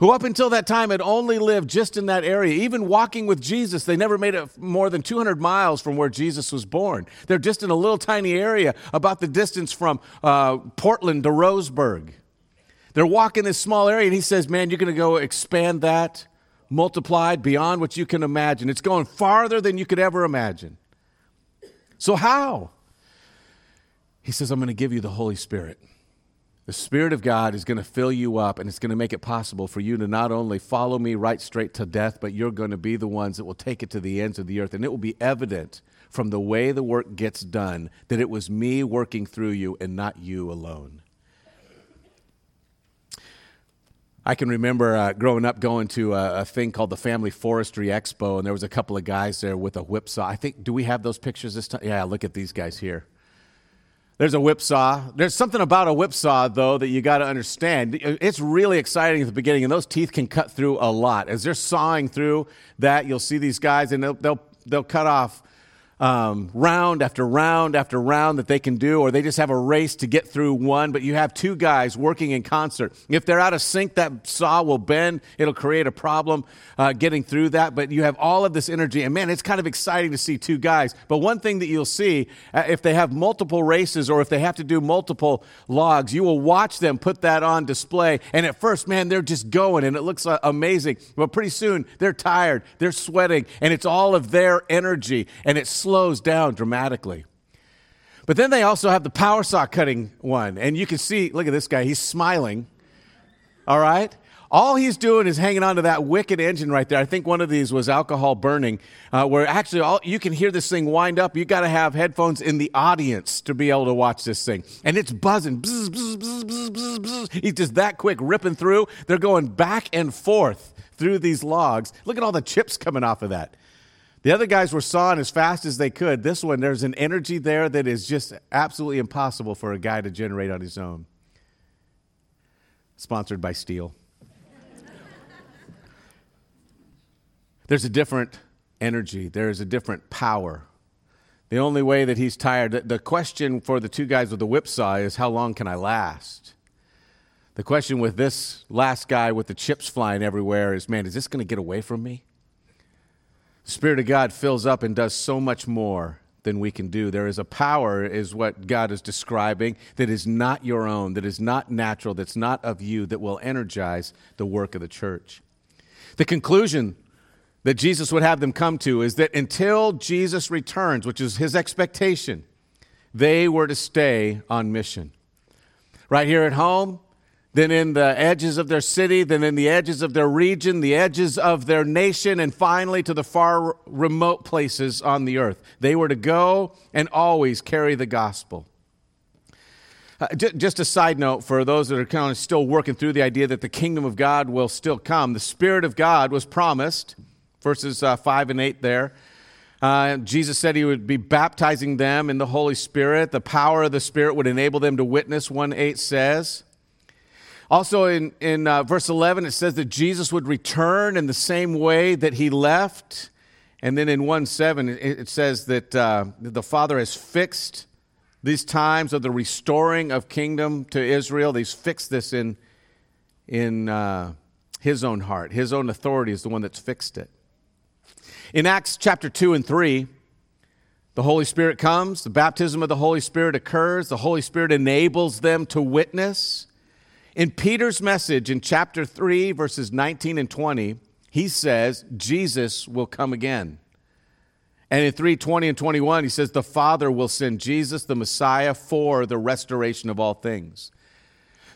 who, 0.00 0.10
up 0.10 0.24
until 0.24 0.50
that 0.50 0.66
time, 0.66 0.90
had 0.90 1.02
only 1.02 1.38
lived 1.38 1.68
just 1.68 1.96
in 1.96 2.06
that 2.06 2.24
area. 2.24 2.54
Even 2.54 2.88
walking 2.88 3.26
with 3.26 3.40
Jesus, 3.40 3.84
they 3.84 3.96
never 3.96 4.16
made 4.16 4.34
it 4.34 4.56
more 4.58 4.88
than 4.88 5.02
200 5.02 5.40
miles 5.40 5.82
from 5.82 5.96
where 5.96 6.08
Jesus 6.08 6.50
was 6.50 6.64
born. 6.64 7.06
They're 7.26 7.38
just 7.38 7.62
in 7.62 7.68
a 7.68 7.74
little 7.74 7.98
tiny 7.98 8.32
area 8.32 8.74
about 8.94 9.20
the 9.20 9.28
distance 9.28 9.72
from 9.72 10.00
uh, 10.22 10.56
Portland 10.76 11.22
to 11.24 11.28
Roseburg. 11.28 12.14
They're 12.94 13.06
walking 13.06 13.44
this 13.44 13.58
small 13.58 13.88
area, 13.88 14.06
and 14.06 14.14
he 14.14 14.22
says, 14.22 14.48
Man, 14.48 14.70
you're 14.70 14.78
going 14.78 14.92
to 14.92 14.98
go 14.98 15.16
expand 15.16 15.82
that, 15.82 16.26
multiplied 16.70 17.42
beyond 17.42 17.82
what 17.82 17.96
you 17.98 18.06
can 18.06 18.22
imagine. 18.22 18.70
It's 18.70 18.80
going 18.80 19.04
farther 19.04 19.60
than 19.60 19.76
you 19.76 19.84
could 19.84 19.98
ever 19.98 20.24
imagine. 20.24 20.78
So, 21.98 22.16
how? 22.16 22.70
He 24.22 24.32
says, 24.32 24.50
I'm 24.50 24.58
going 24.58 24.68
to 24.68 24.74
give 24.74 24.94
you 24.94 25.00
the 25.00 25.10
Holy 25.10 25.36
Spirit. 25.36 25.78
The 26.70 26.74
Spirit 26.74 27.12
of 27.12 27.20
God 27.20 27.56
is 27.56 27.64
going 27.64 27.78
to 27.78 27.82
fill 27.82 28.12
you 28.12 28.36
up, 28.36 28.60
and 28.60 28.68
it's 28.68 28.78
going 28.78 28.90
to 28.90 28.96
make 28.96 29.12
it 29.12 29.18
possible 29.18 29.66
for 29.66 29.80
you 29.80 29.96
to 29.96 30.06
not 30.06 30.30
only 30.30 30.60
follow 30.60 31.00
me 31.00 31.16
right 31.16 31.40
straight 31.40 31.74
to 31.74 31.84
death, 31.84 32.18
but 32.20 32.32
you're 32.32 32.52
going 32.52 32.70
to 32.70 32.76
be 32.76 32.94
the 32.94 33.08
ones 33.08 33.38
that 33.38 33.44
will 33.44 33.56
take 33.56 33.82
it 33.82 33.90
to 33.90 33.98
the 33.98 34.22
ends 34.22 34.38
of 34.38 34.46
the 34.46 34.60
earth. 34.60 34.72
And 34.72 34.84
it 34.84 34.88
will 34.88 34.96
be 34.96 35.16
evident 35.20 35.80
from 36.10 36.30
the 36.30 36.38
way 36.38 36.70
the 36.70 36.84
work 36.84 37.16
gets 37.16 37.40
done 37.40 37.90
that 38.06 38.20
it 38.20 38.30
was 38.30 38.48
me 38.48 38.84
working 38.84 39.26
through 39.26 39.50
you 39.50 39.76
and 39.80 39.96
not 39.96 40.20
you 40.20 40.48
alone. 40.48 41.02
I 44.24 44.36
can 44.36 44.48
remember 44.48 44.94
uh, 44.94 45.12
growing 45.12 45.44
up 45.44 45.58
going 45.58 45.88
to 45.88 46.14
a, 46.14 46.42
a, 46.42 46.44
thing 46.44 46.70
called 46.70 46.90
the 46.90 46.96
Family 46.96 47.30
Forestry 47.30 47.88
Expo, 47.88 48.38
and 48.38 48.46
there 48.46 48.52
was 48.52 48.62
a 48.62 48.68
couple 48.68 48.96
of 48.96 49.02
guys 49.02 49.40
there 49.40 49.56
with 49.56 49.76
a 49.76 49.82
whipsaw. 49.82 50.24
I 50.24 50.36
think, 50.36 50.62
do 50.62 50.72
we 50.72 50.84
have 50.84 51.02
those 51.02 51.18
pictures 51.18 51.54
this 51.54 51.66
time? 51.66 51.80
Yeah, 51.82 52.04
look 52.04 52.22
at 52.22 52.34
these 52.34 52.52
guys 52.52 52.78
here. 52.78 53.08
There's 54.20 54.34
a 54.34 54.40
whipsaw. 54.40 55.12
There's 55.16 55.34
something 55.34 55.62
about 55.62 55.88
a 55.88 55.94
whipsaw, 55.94 56.48
though, 56.48 56.76
that 56.76 56.88
you 56.88 57.00
got 57.00 57.18
to 57.18 57.24
understand. 57.24 57.94
It's 58.02 58.38
really 58.38 58.76
exciting 58.76 59.22
at 59.22 59.24
the 59.24 59.32
beginning, 59.32 59.64
and 59.64 59.72
those 59.72 59.86
teeth 59.86 60.12
can 60.12 60.26
cut 60.26 60.50
through 60.50 60.76
a 60.78 60.92
lot. 60.92 61.30
As 61.30 61.42
they're 61.42 61.54
sawing 61.54 62.06
through 62.06 62.46
that, 62.78 63.06
you'll 63.06 63.18
see 63.18 63.38
these 63.38 63.58
guys, 63.58 63.92
and 63.92 64.04
they'll, 64.04 64.12
they'll, 64.12 64.38
they'll 64.66 64.84
cut 64.84 65.06
off 65.06 65.42
um, 66.00 66.50
round 66.54 67.02
after 67.02 67.26
round 67.26 67.76
after 67.76 68.00
round 68.00 68.38
that 68.38 68.48
they 68.48 68.58
can 68.58 68.78
do, 68.78 69.00
or 69.00 69.10
they 69.10 69.22
just 69.22 69.38
have 69.38 69.50
a 69.50 69.56
race 69.56 69.96
to 69.96 70.06
get 70.06 70.26
through 70.26 70.54
one, 70.54 70.92
but 70.92 71.02
you 71.02 71.14
have 71.14 71.34
two 71.34 71.54
guys 71.54 71.96
working 71.96 72.30
in 72.30 72.42
concert. 72.42 72.94
If 73.08 73.26
they're 73.26 73.38
out 73.38 73.52
of 73.52 73.60
sync, 73.60 73.94
that 73.94 74.26
saw 74.26 74.62
will 74.62 74.78
bend. 74.78 75.20
It'll 75.38 75.54
create 75.54 75.86
a 75.86 75.92
problem 75.92 76.44
uh, 76.78 76.94
getting 76.94 77.22
through 77.22 77.50
that, 77.50 77.74
but 77.74 77.92
you 77.92 78.02
have 78.04 78.16
all 78.18 78.46
of 78.46 78.54
this 78.54 78.70
energy. 78.70 79.02
And 79.02 79.12
man, 79.12 79.28
it's 79.28 79.42
kind 79.42 79.60
of 79.60 79.66
exciting 79.66 80.12
to 80.12 80.18
see 80.18 80.38
two 80.38 80.56
guys. 80.56 80.94
But 81.08 81.18
one 81.18 81.38
thing 81.38 81.58
that 81.58 81.66
you'll 81.66 81.84
see, 81.84 82.28
uh, 82.54 82.64
if 82.66 82.80
they 82.80 82.94
have 82.94 83.12
multiple 83.12 83.62
races 83.62 84.08
or 84.08 84.22
if 84.22 84.30
they 84.30 84.38
have 84.38 84.56
to 84.56 84.64
do 84.64 84.80
multiple 84.80 85.44
logs, 85.68 86.14
you 86.14 86.24
will 86.24 86.40
watch 86.40 86.78
them 86.78 86.98
put 86.98 87.20
that 87.20 87.42
on 87.42 87.66
display. 87.66 88.20
And 88.32 88.46
at 88.46 88.58
first, 88.58 88.88
man, 88.88 89.08
they're 89.08 89.20
just 89.20 89.50
going 89.50 89.84
and 89.84 89.96
it 89.96 90.02
looks 90.02 90.24
uh, 90.24 90.38
amazing. 90.42 90.96
But 91.14 91.32
pretty 91.32 91.50
soon, 91.50 91.84
they're 91.98 92.14
tired, 92.14 92.62
they're 92.78 92.92
sweating, 92.92 93.44
and 93.60 93.74
it's 93.74 93.84
all 93.84 94.14
of 94.14 94.30
their 94.30 94.62
energy. 94.70 95.26
And 95.44 95.58
it's 95.58 95.70
slows 95.90 96.20
down 96.20 96.54
dramatically. 96.54 97.24
But 98.24 98.36
then 98.36 98.50
they 98.50 98.62
also 98.62 98.90
have 98.90 99.02
the 99.02 99.10
power 99.10 99.42
saw 99.42 99.66
cutting 99.66 100.12
one. 100.20 100.56
And 100.56 100.76
you 100.76 100.86
can 100.86 100.98
see, 100.98 101.30
look 101.32 101.48
at 101.48 101.52
this 101.52 101.66
guy, 101.66 101.82
he's 101.82 101.98
smiling. 101.98 102.68
All 103.66 103.80
right? 103.80 104.16
All 104.52 104.76
he's 104.76 104.96
doing 104.96 105.26
is 105.26 105.36
hanging 105.36 105.64
on 105.64 105.74
to 105.76 105.82
that 105.82 106.04
wicked 106.04 106.38
engine 106.38 106.70
right 106.70 106.88
there. 106.88 107.00
I 107.00 107.06
think 107.06 107.26
one 107.26 107.40
of 107.40 107.48
these 107.48 107.72
was 107.72 107.88
alcohol 107.88 108.36
burning, 108.36 108.78
uh, 109.12 109.26
where 109.26 109.44
actually 109.48 109.80
all, 109.80 109.98
you 110.04 110.20
can 110.20 110.32
hear 110.32 110.52
this 110.52 110.68
thing 110.68 110.86
wind 110.86 111.18
up. 111.18 111.36
You 111.36 111.44
got 111.44 111.62
to 111.62 111.68
have 111.68 111.94
headphones 111.94 112.40
in 112.40 112.58
the 112.58 112.70
audience 112.72 113.40
to 113.42 113.54
be 113.54 113.70
able 113.70 113.86
to 113.86 113.94
watch 113.94 114.22
this 114.22 114.44
thing, 114.44 114.62
and 114.84 114.96
it's 114.96 115.12
buzzing. 115.12 115.62
Bzz, 115.62 115.88
bzz, 115.88 116.16
bzz, 116.16 117.32
he's 117.44 117.52
just 117.52 117.76
that 117.76 117.98
quick, 117.98 118.18
ripping 118.20 118.56
through. 118.56 118.86
They're 119.06 119.18
going 119.18 119.48
back 119.48 119.88
and 119.92 120.12
forth 120.12 120.74
through 120.96 121.20
these 121.20 121.44
logs. 121.44 121.92
Look 122.04 122.16
at 122.16 122.24
all 122.24 122.32
the 122.32 122.42
chips 122.42 122.76
coming 122.76 123.04
off 123.04 123.22
of 123.22 123.30
that. 123.30 123.54
The 124.22 124.32
other 124.32 124.46
guys 124.46 124.72
were 124.72 124.82
sawing 124.82 125.18
as 125.18 125.30
fast 125.30 125.64
as 125.64 125.78
they 125.78 125.88
could. 125.88 126.22
This 126.22 126.44
one, 126.44 126.60
there's 126.60 126.82
an 126.82 126.94
energy 126.94 127.38
there 127.38 127.68
that 127.70 127.86
is 127.86 128.06
just 128.06 128.34
absolutely 128.52 128.98
impossible 128.98 129.54
for 129.54 129.72
a 129.72 129.78
guy 129.78 130.02
to 130.02 130.10
generate 130.10 130.50
on 130.50 130.60
his 130.60 130.76
own. 130.76 131.06
Sponsored 132.96 133.40
by 133.40 133.52
Stihl. 133.52 133.92
there's 137.66 137.84
a 137.84 137.88
different 137.88 138.38
energy, 138.78 139.28
there's 139.28 139.60
a 139.60 139.64
different 139.64 140.10
power. 140.10 140.64
The 141.48 141.58
only 141.58 141.82
way 141.82 142.04
that 142.04 142.18
he's 142.18 142.36
tired, 142.36 142.72
the 142.88 142.98
question 142.98 143.60
for 143.60 143.80
the 143.80 143.88
two 143.88 144.04
guys 144.04 144.30
with 144.30 144.38
the 144.38 144.46
whipsaw 144.46 144.96
is 144.96 145.16
how 145.16 145.30
long 145.30 145.54
can 145.54 145.66
I 145.66 145.76
last? 145.76 146.54
The 147.54 147.62
question 147.62 147.98
with 147.98 148.16
this 148.16 148.64
last 148.68 149.08
guy 149.08 149.32
with 149.32 149.46
the 149.46 149.54
chips 149.54 149.88
flying 149.88 150.22
everywhere 150.22 150.74
is 150.74 150.88
man, 150.88 151.06
is 151.06 151.14
this 151.14 151.26
going 151.26 151.40
to 151.40 151.48
get 151.48 151.58
away 151.58 151.80
from 151.80 152.02
me? 152.02 152.24
Spirit 153.70 153.98
of 153.98 154.06
God 154.06 154.32
fills 154.32 154.66
up 154.66 154.82
and 154.82 154.94
does 154.94 155.14
so 155.14 155.40
much 155.40 155.66
more 155.66 156.20
than 156.42 156.60
we 156.60 156.70
can 156.70 156.88
do. 156.88 157.10
There 157.10 157.26
is 157.26 157.38
a 157.38 157.44
power, 157.44 158.04
is 158.04 158.34
what 158.34 158.66
God 158.66 158.90
is 158.90 159.02
describing, 159.02 159.76
that 159.96 160.08
is 160.08 160.26
not 160.26 160.64
your 160.64 160.86
own, 160.86 161.14
that 161.14 161.24
is 161.24 161.40
not 161.40 161.70
natural, 161.70 162.14
that's 162.14 162.36
not 162.36 162.64
of 162.64 162.80
you, 162.80 163.06
that 163.06 163.20
will 163.20 163.38
energize 163.42 164.12
the 164.36 164.46
work 164.46 164.74
of 164.74 164.80
the 164.80 164.88
church. 164.88 165.42
The 166.16 166.24
conclusion 166.24 166.96
that 167.62 167.74
Jesus 167.74 168.10
would 168.12 168.22
have 168.22 168.40
them 168.40 168.52
come 168.52 168.78
to 168.78 169.02
is 169.02 169.16
that 169.16 169.34
until 169.34 169.92
Jesus 169.92 170.50
returns, 170.50 171.06
which 171.06 171.20
is 171.20 171.36
his 171.36 171.54
expectation, 171.54 172.44
they 173.12 173.48
were 173.48 173.66
to 173.66 173.74
stay 173.74 174.40
on 174.48 174.72
mission. 174.72 175.12
Right 176.08 176.26
here 176.26 176.42
at 176.44 176.54
home, 176.54 177.00
then 177.52 177.70
in 177.70 177.94
the 177.94 178.18
edges 178.18 178.58
of 178.58 178.68
their 178.68 178.80
city, 178.80 179.24
then 179.24 179.42
in 179.42 179.56
the 179.56 179.68
edges 179.68 180.02
of 180.02 180.14
their 180.14 180.28
region, 180.28 180.80
the 180.80 180.94
edges 180.94 181.36
of 181.36 181.66
their 181.66 181.84
nation, 181.84 182.38
and 182.38 182.54
finally 182.54 183.02
to 183.02 183.12
the 183.12 183.24
far 183.24 183.76
remote 183.86 184.44
places 184.44 185.02
on 185.02 185.24
the 185.24 185.38
earth. 185.38 185.60
They 185.80 185.96
were 185.96 186.08
to 186.08 186.14
go 186.14 186.72
and 186.94 187.08
always 187.10 187.60
carry 187.60 187.96
the 187.96 188.06
gospel. 188.06 188.66
Uh, 190.20 190.28
just 190.34 190.78
a 190.78 190.84
side 190.84 191.18
note 191.18 191.42
for 191.42 191.64
those 191.64 191.88
that 191.88 191.98
are 191.98 192.04
kind 192.04 192.30
of 192.30 192.36
still 192.36 192.66
working 192.66 192.94
through 192.94 193.14
the 193.14 193.22
idea 193.22 193.46
that 193.46 193.62
the 193.62 193.68
kingdom 193.70 194.04
of 194.04 194.16
God 194.16 194.50
will 194.50 194.68
still 194.68 194.98
come. 194.98 195.32
The 195.32 195.40
Spirit 195.40 195.82
of 195.82 195.96
God 195.96 196.30
was 196.30 196.44
promised, 196.44 197.16
verses 197.62 198.02
uh, 198.02 198.16
5 198.16 198.50
and 198.50 198.60
8 198.60 198.82
there. 198.82 199.14
Uh, 199.80 200.18
Jesus 200.18 200.58
said 200.58 200.76
he 200.76 200.84
would 200.84 201.06
be 201.06 201.16
baptizing 201.16 201.96
them 201.96 202.28
in 202.28 202.36
the 202.36 202.46
Holy 202.46 202.74
Spirit. 202.74 203.30
The 203.30 203.40
power 203.40 203.84
of 203.84 203.92
the 203.92 204.00
Spirit 204.00 204.34
would 204.36 204.46
enable 204.46 204.78
them 204.78 204.98
to 204.98 205.04
witness, 205.04 205.50
1 205.50 205.72
8 205.72 205.98
says. 205.98 206.64
Also, 207.70 208.06
in, 208.06 208.32
in 208.40 208.66
uh, 208.66 208.82
verse 208.82 209.08
11, 209.08 209.46
it 209.46 209.52
says 209.52 209.74
that 209.74 209.84
Jesus 209.84 210.32
would 210.32 210.48
return 210.48 211.16
in 211.16 211.26
the 211.26 211.34
same 211.34 211.74
way 211.74 212.16
that 212.16 212.34
he 212.34 212.50
left. 212.50 213.30
And 213.80 213.96
then 213.96 214.08
in 214.08 214.24
1 214.24 214.46
7, 214.46 214.88
it, 214.88 215.28
says 215.28 215.66
that, 215.66 215.94
uh, 215.94 216.26
the 216.40 216.64
Father 216.64 216.98
has 216.98 217.14
fixed 217.14 217.86
these 218.42 218.64
times 218.64 219.12
of 219.12 219.22
the 219.22 219.30
restoring 219.30 220.10
of 220.10 220.28
kingdom 220.28 220.84
to 220.86 221.00
Israel. 221.00 221.52
He's 221.52 221.72
fixed 221.72 222.10
this 222.10 222.32
in, 222.32 222.56
in 223.46 223.88
uh, 223.88 224.32
his 224.80 225.04
own 225.04 225.20
heart. 225.20 225.52
His 225.52 225.72
own 225.72 225.88
authority 225.88 226.32
is 226.32 226.42
the 226.42 226.48
one 226.48 226.62
that's 226.62 226.80
fixed 226.80 227.18
it. 227.18 227.30
In 228.52 228.66
Acts 228.66 228.96
chapter 228.96 229.30
2 229.30 229.54
and 229.54 229.64
3, 229.64 230.08
the 231.14 231.22
Holy 231.22 231.44
Spirit 231.44 231.78
comes, 231.78 232.24
the 232.24 232.30
baptism 232.30 232.82
of 232.82 232.88
the 232.88 232.96
Holy 232.96 233.20
Spirit 233.20 233.54
occurs, 233.54 234.08
the 234.08 234.16
Holy 234.16 234.40
Spirit 234.40 234.72
enables 234.72 235.40
them 235.40 235.66
to 235.66 235.80
witness. 235.80 236.66
In 237.36 237.50
Peter's 237.52 238.02
message 238.02 238.50
in 238.50 238.60
chapter 238.60 239.04
3, 239.04 239.52
verses 239.52 239.92
19 239.92 240.38
and 240.38 240.50
20, 240.50 240.96
he 241.30 241.48
says, 241.48 242.04
Jesus 242.16 242.88
will 242.88 243.06
come 243.06 243.32
again. 243.32 243.78
And 244.90 245.04
in 245.04 245.12
3:20 245.12 245.68
and 245.68 245.78
21, 245.78 246.24
he 246.24 246.30
says, 246.30 246.50
The 246.50 246.64
Father 246.64 247.10
will 247.10 247.28
send 247.28 247.60
Jesus, 247.60 248.04
the 248.04 248.16
Messiah, 248.16 248.74
for 248.74 249.24
the 249.24 249.38
restoration 249.38 250.10
of 250.10 250.18
all 250.18 250.34
things. 250.34 250.90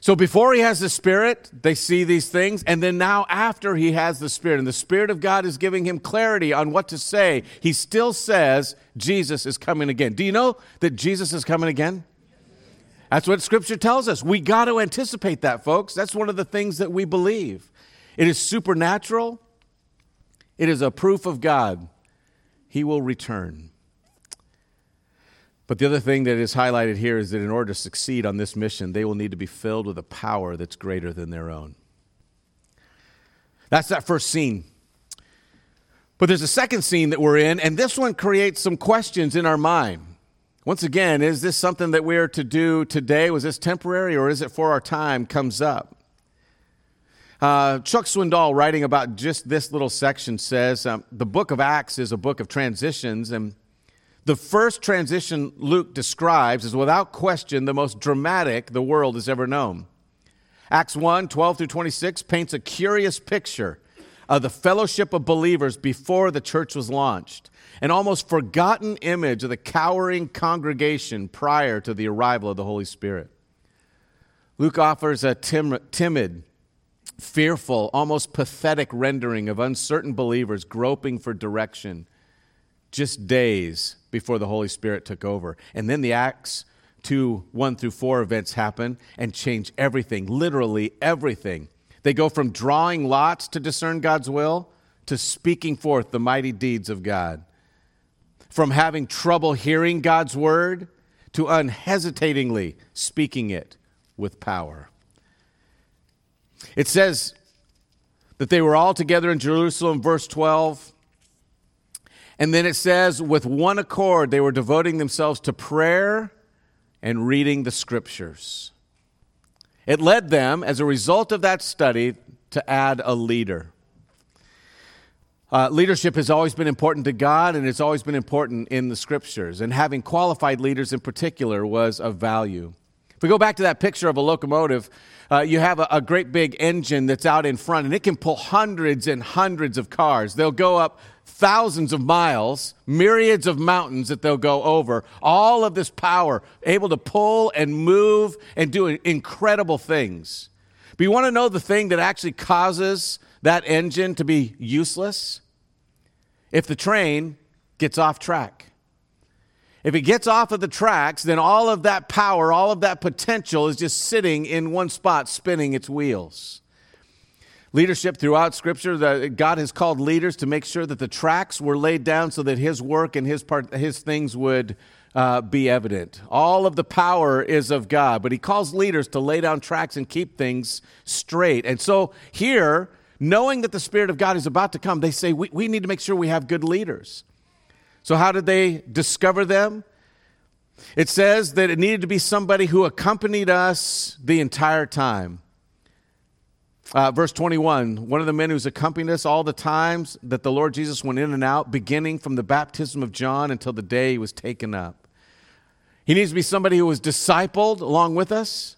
So 0.01 0.17
before 0.17 0.53
he 0.53 0.61
has 0.61 0.81
the 0.81 0.91
Spirit, 0.91 1.51
they 1.63 1.75
see 1.75 2.05
these 2.05 2.29
things. 2.29 2.63
And 2.65 2.83
then 2.83 2.99
now, 2.99 3.25
after 3.31 3.77
he 3.77 3.93
has 3.93 4.19
the 4.19 4.29
Spirit, 4.29 4.59
and 4.59 4.67
the 4.67 4.73
Spirit 4.73 5.09
of 5.09 5.21
God 5.21 5.47
is 5.47 5.57
giving 5.57 5.87
him 5.87 5.99
clarity 5.99 6.53
on 6.53 6.73
what 6.73 6.89
to 6.89 6.99
say, 6.99 7.45
he 7.61 7.73
still 7.73 8.13
says, 8.13 8.75
Jesus 8.97 9.47
is 9.47 9.57
coming 9.57 9.89
again. 9.89 10.13
Do 10.13 10.25
you 10.25 10.33
know 10.33 10.59
that 10.81 10.91
Jesus 10.91 11.33
is 11.33 11.45
coming 11.45 11.71
again? 11.71 12.05
That's 13.15 13.29
what 13.29 13.41
Scripture 13.41 13.77
tells 13.77 14.09
us. 14.09 14.25
We 14.25 14.41
got 14.41 14.65
to 14.65 14.81
anticipate 14.81 15.43
that, 15.43 15.63
folks. 15.63 15.95
That's 15.95 16.17
one 16.17 16.29
of 16.29 16.35
the 16.35 16.45
things 16.45 16.79
that 16.79 16.91
we 16.91 17.05
believe. 17.05 17.71
It 18.17 18.27
is 18.27 18.41
supernatural, 18.41 19.41
it 20.59 20.69
is 20.69 20.83
a 20.83 20.91
proof 20.91 21.25
of 21.25 21.41
God. 21.41 21.89
He 22.67 22.83
will 22.83 23.03
return. 23.03 23.71
But 25.69 25.79
the 25.79 25.87
other 25.87 26.01
thing 26.01 26.25
that 26.25 26.39
is 26.39 26.57
highlighted 26.57 26.97
here 26.97 27.17
is 27.17 27.31
that 27.31 27.39
in 27.39 27.53
order 27.53 27.69
to 27.69 27.75
succeed 27.79 28.27
on 28.27 28.37
this 28.37 28.57
mission, 28.57 28.95
they 28.95 29.05
will 29.05 29.15
need 29.15 29.31
to 29.31 29.37
be 29.37 29.47
filled 29.47 29.87
with 29.87 29.97
a 29.97 30.03
power 30.03 30.57
that's 30.57 30.75
greater 30.75 31.13
than 31.13 31.31
their 31.31 31.51
own. 31.51 31.77
That's 33.71 33.87
that 33.91 34.03
first 34.03 34.29
scene. 34.29 34.65
But 36.19 36.27
there's 36.27 36.43
a 36.43 36.49
second 36.49 36.83
scene 36.83 37.11
that 37.11 37.21
we're 37.21 37.39
in, 37.39 37.61
and 37.61 37.77
this 37.77 37.97
one 37.97 38.15
creates 38.15 38.61
some 38.61 38.77
questions 38.77 39.37
in 39.37 39.47
our 39.47 39.57
mind. 39.57 40.14
Once 40.67 40.83
again, 40.83 41.21
is 41.21 41.43
this 41.43 41.59
something 41.59 41.91
that 41.91 42.05
we're 42.05 42.27
to 42.27 42.43
do 42.43 42.87
today? 42.87 43.31
Was 43.31 43.43
this 43.43 43.59
temporary 43.59 44.17
or 44.17 44.31
is 44.31 44.41
it 44.41 44.51
for 44.51 44.73
our 44.73 44.81
time? 44.81 45.27
Comes 45.27 45.61
up. 45.61 45.95
Uh, 47.39 47.81
Chuck 47.81 48.07
Swindoll, 48.07 48.55
writing 48.55 48.83
about 48.83 49.17
just 49.17 49.47
this 49.47 49.73
little 49.73 49.91
section, 49.91 50.39
says 50.39 50.87
um, 50.87 51.05
the 51.13 51.27
book 51.27 51.51
of 51.51 51.61
Acts 51.61 51.99
is 51.99 52.13
a 52.13 52.17
book 52.17 52.41
of 52.41 52.49
transitions, 52.49 53.31
and 53.31 53.55
the 54.25 54.37
first 54.37 54.81
transition 54.81 55.53
Luke 55.59 55.93
describes 55.93 56.65
is 56.65 56.75
without 56.75 57.13
question 57.13 57.67
the 57.67 57.75
most 57.75 58.01
dramatic 58.01 58.73
the 58.73 58.81
world 58.81 59.17
has 59.17 59.29
ever 59.29 59.47
known. 59.47 59.87
Acts 60.71 60.97
1 60.97 61.29
12 61.29 61.59
through 61.59 61.67
26 61.67 62.23
paints 62.23 62.55
a 62.55 62.59
curious 62.59 63.21
picture 63.21 63.81
of 64.29 64.43
the 64.43 64.51
fellowship 64.51 65.13
of 65.13 65.25
believers 65.25 65.77
before 65.77 66.31
the 66.31 66.41
church 66.41 66.75
was 66.75 66.91
launched, 66.91 67.51
an 67.81 67.91
almost 67.91 68.29
forgotten 68.29 68.97
image 68.99 69.43
of 69.45 69.51
the 69.51 69.57
cowering 69.57 70.29
congregation 70.29 71.29
prior 71.29 71.81
to 71.81 71.95
the 71.95 72.09
arrival 72.09 72.51
of 72.51 72.57
the 72.57 72.65
Holy 72.65 72.85
Spirit. 72.85 73.31
Luke 74.59 74.79
offers 74.79 75.25
a 75.25 75.35
tim- 75.35 75.79
timid, 75.91 76.45
fearful, 77.19 77.91
almost 77.93 78.33
pathetic 78.33 78.89
rendering 78.93 79.49
of 79.49 79.59
uncertain 79.59 80.15
believers 80.15 80.65
groping 80.65 81.19
for 81.19 81.35
direction 81.35 82.07
just 82.93 83.27
days 83.27 83.97
before 84.13 84.39
the 84.39 84.47
Holy 84.47 84.69
Spirit 84.69 85.05
took 85.05 85.25
over. 85.25 85.57
And 85.75 85.91
then 85.91 86.01
the 86.01 86.13
Acts 86.13 86.65
2 87.03 87.45
1 87.51 87.77
through 87.77 87.91
4 87.91 88.23
events 88.23 88.53
happen 88.53 88.99
and 89.19 89.35
change 89.35 89.73
everything, 89.77 90.27
literally 90.27 90.93
everything. 91.03 91.69
They 92.05 92.15
go 92.15 92.29
from 92.29 92.53
drawing 92.53 93.09
lots 93.09 93.49
to 93.49 93.61
discern 93.61 94.01
God's 94.01 94.31
will 94.31 94.69
to 95.07 95.19
speaking 95.19 95.77
forth 95.77 96.11
the 96.11 96.21
mighty 96.21 96.53
deeds 96.53 96.89
of 96.89 97.03
God. 97.03 97.45
From 98.51 98.71
having 98.71 99.07
trouble 99.07 99.55
hearing 99.55 100.01
God's 100.01 100.37
word 100.37 100.87
to 101.33 101.49
unhesitatingly 101.49 102.77
speaking 102.93 103.51
it 103.51 103.77
with 104.17 104.39
power. 104.39 104.91
It 106.77 106.87
says 106.87 107.35
that 108.39 108.51
they 108.51 108.61
were 108.61 108.77
all 108.77 108.95
together 108.95 109.31
in 109.31 109.39
Jerusalem, 109.39 110.01
verse 110.01 110.27
12. 110.27 110.93
And 112.39 112.53
then 112.53 112.67
it 112.67 112.75
says, 112.75 113.23
with 113.23 113.47
one 113.47 113.79
accord, 113.79 114.31
they 114.31 114.41
were 114.41 114.53
devoting 114.53 114.99
themselves 114.99 115.41
to 115.41 115.53
prayer 115.53 116.33
and 117.03 117.27
reading 117.27 117.63
the 117.63 117.71
scriptures. 117.71 118.73
It 119.87 120.01
led 120.01 120.31
them, 120.31 120.65
as 120.65 120.81
a 120.81 120.85
result 120.85 121.33
of 121.33 121.43
that 121.43 121.63
study, 121.63 122.15
to 122.51 122.71
add 122.71 123.03
a 123.05 123.15
leader. 123.15 123.71
Uh, 125.53 125.69
leadership 125.69 126.17
has 126.17 126.31
always 126.31 126.55
been 126.55 126.67
important 126.67 127.05
to 127.05 127.13
God 127.13 127.55
and 127.55 127.67
it's 127.67 127.81
always 127.81 128.03
been 128.03 128.17
important 128.17 128.69
in 128.69 128.89
the 128.89 128.97
scriptures. 128.97 129.61
And 129.61 129.73
having 129.73 130.03
qualified 130.03 130.61
leaders 130.61 130.93
in 130.93 130.99
particular 130.99 131.65
was 131.65 132.01
of 132.01 132.17
value. 132.17 132.73
If 133.17 133.23
we 133.23 133.29
go 133.29 133.39
back 133.39 133.57
to 133.57 133.63
that 133.63 133.79
picture 133.79 134.09
of 134.09 134.17
a 134.17 134.21
locomotive, 134.21 134.91
uh, 135.31 135.41
you 135.41 135.61
have 135.61 135.79
a, 135.79 135.87
a, 135.91 136.01
great 136.01 136.33
big 136.33 136.57
engine 136.59 137.07
that's 137.07 137.25
out 137.25 137.47
in 137.47 137.57
front 137.57 137.85
and 137.85 137.95
it 137.95 138.03
can 138.03 138.17
pull 138.17 138.37
hundreds 138.37 139.07
and 139.07 139.23
hundreds 139.23 139.79
of 139.79 139.91
cars. 139.91 140.35
They'll 140.35 140.51
go 140.51 140.77
up 140.77 140.99
thousands 141.35 141.93
of 141.93 142.01
miles, 142.01 142.75
myriads 142.87 143.49
of 143.49 143.59
mountains 143.59 144.09
that 144.09 144.23
they'll 144.23 144.37
go 144.37 144.63
over. 144.63 145.03
All 145.21 145.65
of 145.65 145.75
this 145.75 145.91
power, 145.91 146.45
able 146.63 146.89
to 146.89 146.97
pull 146.97 147.53
and 147.57 147.75
move 147.75 148.37
and 148.55 148.71
do 148.71 148.87
incredible 148.87 149.77
things. 149.77 150.49
But 150.97 151.03
you 151.03 151.11
want 151.11 151.27
to 151.27 151.33
know 151.33 151.49
the 151.49 151.59
thing 151.59 151.89
that 151.89 151.99
actually 151.99 152.33
causes 152.33 153.19
that 153.43 153.65
engine 153.67 154.15
to 154.15 154.25
be 154.25 154.55
useless? 154.61 155.41
If 156.53 156.69
the 156.69 156.77
train 156.77 157.37
gets 157.79 157.99
off 157.99 158.21
track. 158.21 158.67
If 159.83 159.97
it 159.97 160.03
gets 160.03 160.29
off 160.29 160.53
of 160.53 160.61
the 160.61 160.69
tracks, 160.69 161.25
then 161.25 161.41
all 161.41 161.69
of 161.69 161.83
that 161.83 162.09
power, 162.09 162.53
all 162.53 162.71
of 162.71 162.81
that 162.83 163.01
potential 163.01 163.67
is 163.67 163.75
just 163.75 163.99
sitting 163.99 164.47
in 164.47 164.71
one 164.71 164.89
spot, 164.89 165.29
spinning 165.29 165.73
its 165.73 165.91
wheels. 165.91 166.63
Leadership 167.75 168.17
throughout 168.17 168.55
Scripture, 168.55 168.97
that 168.97 169.35
God 169.35 169.59
has 169.59 169.73
called 169.73 170.01
leaders 170.01 170.37
to 170.37 170.47
make 170.47 170.65
sure 170.65 170.87
that 170.87 171.01
the 171.01 171.09
tracks 171.09 171.61
were 171.61 171.77
laid 171.77 172.05
down 172.05 172.31
so 172.31 172.41
that 172.45 172.57
His 172.57 172.81
work 172.81 173.17
and 173.17 173.27
His 173.27 173.43
part, 173.43 173.75
His 173.75 173.99
things 173.99 174.37
would 174.37 174.77
uh, 175.13 175.41
be 175.41 175.69
evident. 175.69 176.23
All 176.31 176.67
of 176.67 176.77
the 176.77 176.85
power 176.85 177.43
is 177.43 177.73
of 177.73 177.89
God, 177.89 178.23
but 178.23 178.31
He 178.31 178.39
calls 178.39 178.73
leaders 178.75 179.09
to 179.09 179.19
lay 179.19 179.41
down 179.41 179.59
tracks 179.59 179.97
and 179.97 180.09
keep 180.09 180.39
things 180.39 180.83
straight. 181.05 181.67
And 181.67 181.81
so 181.81 182.13
here, 182.31 182.91
knowing 183.19 183.63
that 183.63 183.73
the 183.73 183.81
Spirit 183.81 184.09
of 184.09 184.19
God 184.19 184.37
is 184.37 184.47
about 184.47 184.73
to 184.75 184.79
come, 184.79 185.01
they 185.01 185.11
say 185.11 185.33
we, 185.33 185.51
we 185.53 185.67
need 185.67 185.83
to 185.83 185.89
make 185.89 185.99
sure 185.99 186.15
we 186.15 186.29
have 186.29 186.47
good 186.47 186.63
leaders. 186.63 187.25
So, 188.05 188.15
how 188.15 188.31
did 188.31 188.47
they 188.47 188.85
discover 188.91 189.45
them? 189.45 189.83
It 190.95 191.09
says 191.09 191.55
that 191.55 191.71
it 191.71 191.81
needed 191.81 192.03
to 192.03 192.07
be 192.07 192.19
somebody 192.19 192.67
who 192.67 192.85
accompanied 192.85 193.51
us 193.51 194.17
the 194.23 194.39
entire 194.39 194.87
time. 194.87 195.41
Uh, 196.93 197.11
verse 197.11 197.33
21 197.33 198.09
one 198.09 198.21
of 198.21 198.27
the 198.27 198.33
men 198.33 198.51
who's 198.51 198.67
accompanied 198.67 199.11
us 199.11 199.25
all 199.25 199.43
the 199.43 199.53
times 199.53 200.19
that 200.23 200.43
the 200.43 200.53
Lord 200.53 200.75
Jesus 200.75 201.03
went 201.03 201.19
in 201.19 201.33
and 201.33 201.43
out, 201.43 201.71
beginning 201.71 202.19
from 202.19 202.35
the 202.35 202.43
baptism 202.43 203.03
of 203.03 203.11
John 203.11 203.51
until 203.51 203.73
the 203.73 203.83
day 203.83 204.13
he 204.13 204.19
was 204.19 204.33
taken 204.33 204.75
up. 204.75 205.09
He 206.05 206.15
needs 206.15 206.31
to 206.31 206.35
be 206.35 206.43
somebody 206.43 206.77
who 206.77 206.87
was 206.87 207.01
discipled 207.01 207.81
along 207.81 208.15
with 208.15 208.31
us 208.31 208.77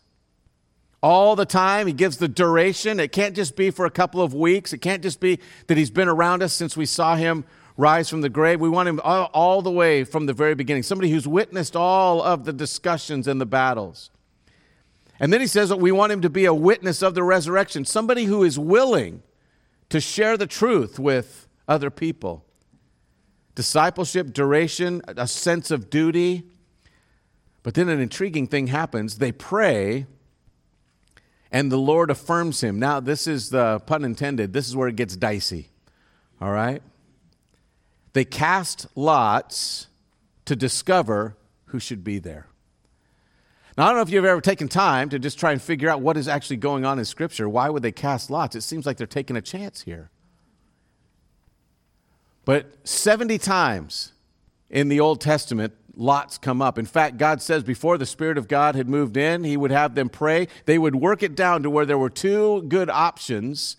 all 1.02 1.36
the 1.36 1.44
time. 1.44 1.86
He 1.86 1.92
gives 1.92 2.18
the 2.18 2.28
duration. 2.28 3.00
It 3.00 3.12
can't 3.12 3.34
just 3.34 3.56
be 3.56 3.70
for 3.70 3.84
a 3.86 3.90
couple 3.90 4.22
of 4.22 4.32
weeks, 4.34 4.72
it 4.72 4.78
can't 4.78 5.02
just 5.02 5.20
be 5.20 5.40
that 5.66 5.76
he's 5.76 5.90
been 5.90 6.08
around 6.08 6.42
us 6.42 6.52
since 6.52 6.76
we 6.76 6.86
saw 6.86 7.16
him 7.16 7.44
rise 7.76 8.08
from 8.08 8.20
the 8.22 8.28
grave. 8.28 8.60
We 8.60 8.68
want 8.68 8.88
him 8.88 9.00
all, 9.04 9.30
all, 9.34 9.62
the 9.62 9.70
way 9.70 10.04
from 10.04 10.26
the 10.26 10.32
very 10.32 10.54
beginning, 10.54 10.82
somebody 10.82 11.10
who's 11.10 11.28
witnessed 11.28 11.76
all 11.76 12.22
of 12.22 12.44
the 12.44 12.52
discussions 12.52 13.28
and 13.28 13.40
the 13.40 13.46
battles. 13.46 14.10
And 15.18 15.32
then 15.32 15.40
he 15.40 15.46
says 15.46 15.70
that 15.70 15.78
we 15.78 15.92
want 15.92 16.12
him 16.12 16.22
to 16.22 16.30
be 16.30 16.44
a 16.44 16.54
witness 16.54 17.02
of 17.02 17.14
the 17.14 17.22
resurrection, 17.22 17.84
somebody 17.84 18.24
who 18.24 18.44
is 18.44 18.58
willing 18.58 19.22
to 19.88 20.00
share 20.00 20.36
the 20.36 20.46
truth 20.46 20.98
with 20.98 21.48
other 21.66 21.90
people. 21.90 22.44
Discipleship, 23.54 24.32
duration, 24.32 25.02
a 25.06 25.26
sense 25.26 25.70
of 25.70 25.88
duty. 25.88 26.44
But 27.62 27.74
then 27.74 27.88
an 27.88 28.00
intriguing 28.00 28.46
thing 28.46 28.66
happens. 28.66 29.18
They 29.18 29.32
pray, 29.32 30.06
and 31.50 31.72
the 31.72 31.78
Lord 31.78 32.10
affirms 32.10 32.62
him. 32.62 32.78
Now, 32.78 33.00
this 33.00 33.26
is 33.26 33.50
the 33.50 33.80
pun 33.80 34.04
intended, 34.04 34.52
this 34.52 34.68
is 34.68 34.76
where 34.76 34.88
it 34.88 34.96
gets 34.96 35.16
dicey. 35.16 35.70
All 36.40 36.52
right? 36.52 36.82
They 38.12 38.24
cast 38.24 38.86
lots 38.94 39.86
to 40.44 40.54
discover 40.54 41.36
who 41.66 41.80
should 41.80 42.04
be 42.04 42.18
there. 42.18 42.46
Now, 43.76 43.84
I 43.84 43.88
don't 43.88 43.96
know 43.96 44.02
if 44.02 44.10
you've 44.10 44.24
ever 44.24 44.40
taken 44.40 44.68
time 44.68 45.10
to 45.10 45.18
just 45.18 45.38
try 45.38 45.52
and 45.52 45.60
figure 45.60 45.90
out 45.90 46.00
what 46.00 46.16
is 46.16 46.28
actually 46.28 46.56
going 46.56 46.86
on 46.86 46.98
in 46.98 47.04
Scripture. 47.04 47.48
Why 47.48 47.68
would 47.68 47.82
they 47.82 47.92
cast 47.92 48.30
lots? 48.30 48.56
It 48.56 48.62
seems 48.62 48.86
like 48.86 48.96
they're 48.96 49.06
taking 49.06 49.36
a 49.36 49.42
chance 49.42 49.82
here. 49.82 50.10
But 52.46 52.86
70 52.88 53.38
times 53.38 54.12
in 54.70 54.88
the 54.88 55.00
Old 55.00 55.20
Testament, 55.20 55.74
lots 55.94 56.38
come 56.38 56.62
up. 56.62 56.78
In 56.78 56.86
fact, 56.86 57.18
God 57.18 57.42
says 57.42 57.64
before 57.64 57.98
the 57.98 58.06
Spirit 58.06 58.38
of 58.38 58.48
God 58.48 58.76
had 58.76 58.88
moved 58.88 59.16
in, 59.16 59.44
He 59.44 59.56
would 59.56 59.70
have 59.70 59.94
them 59.94 60.08
pray. 60.08 60.48
They 60.64 60.78
would 60.78 60.96
work 60.96 61.22
it 61.22 61.34
down 61.34 61.62
to 61.64 61.70
where 61.70 61.84
there 61.84 61.98
were 61.98 62.10
two 62.10 62.62
good 62.62 62.88
options, 62.88 63.76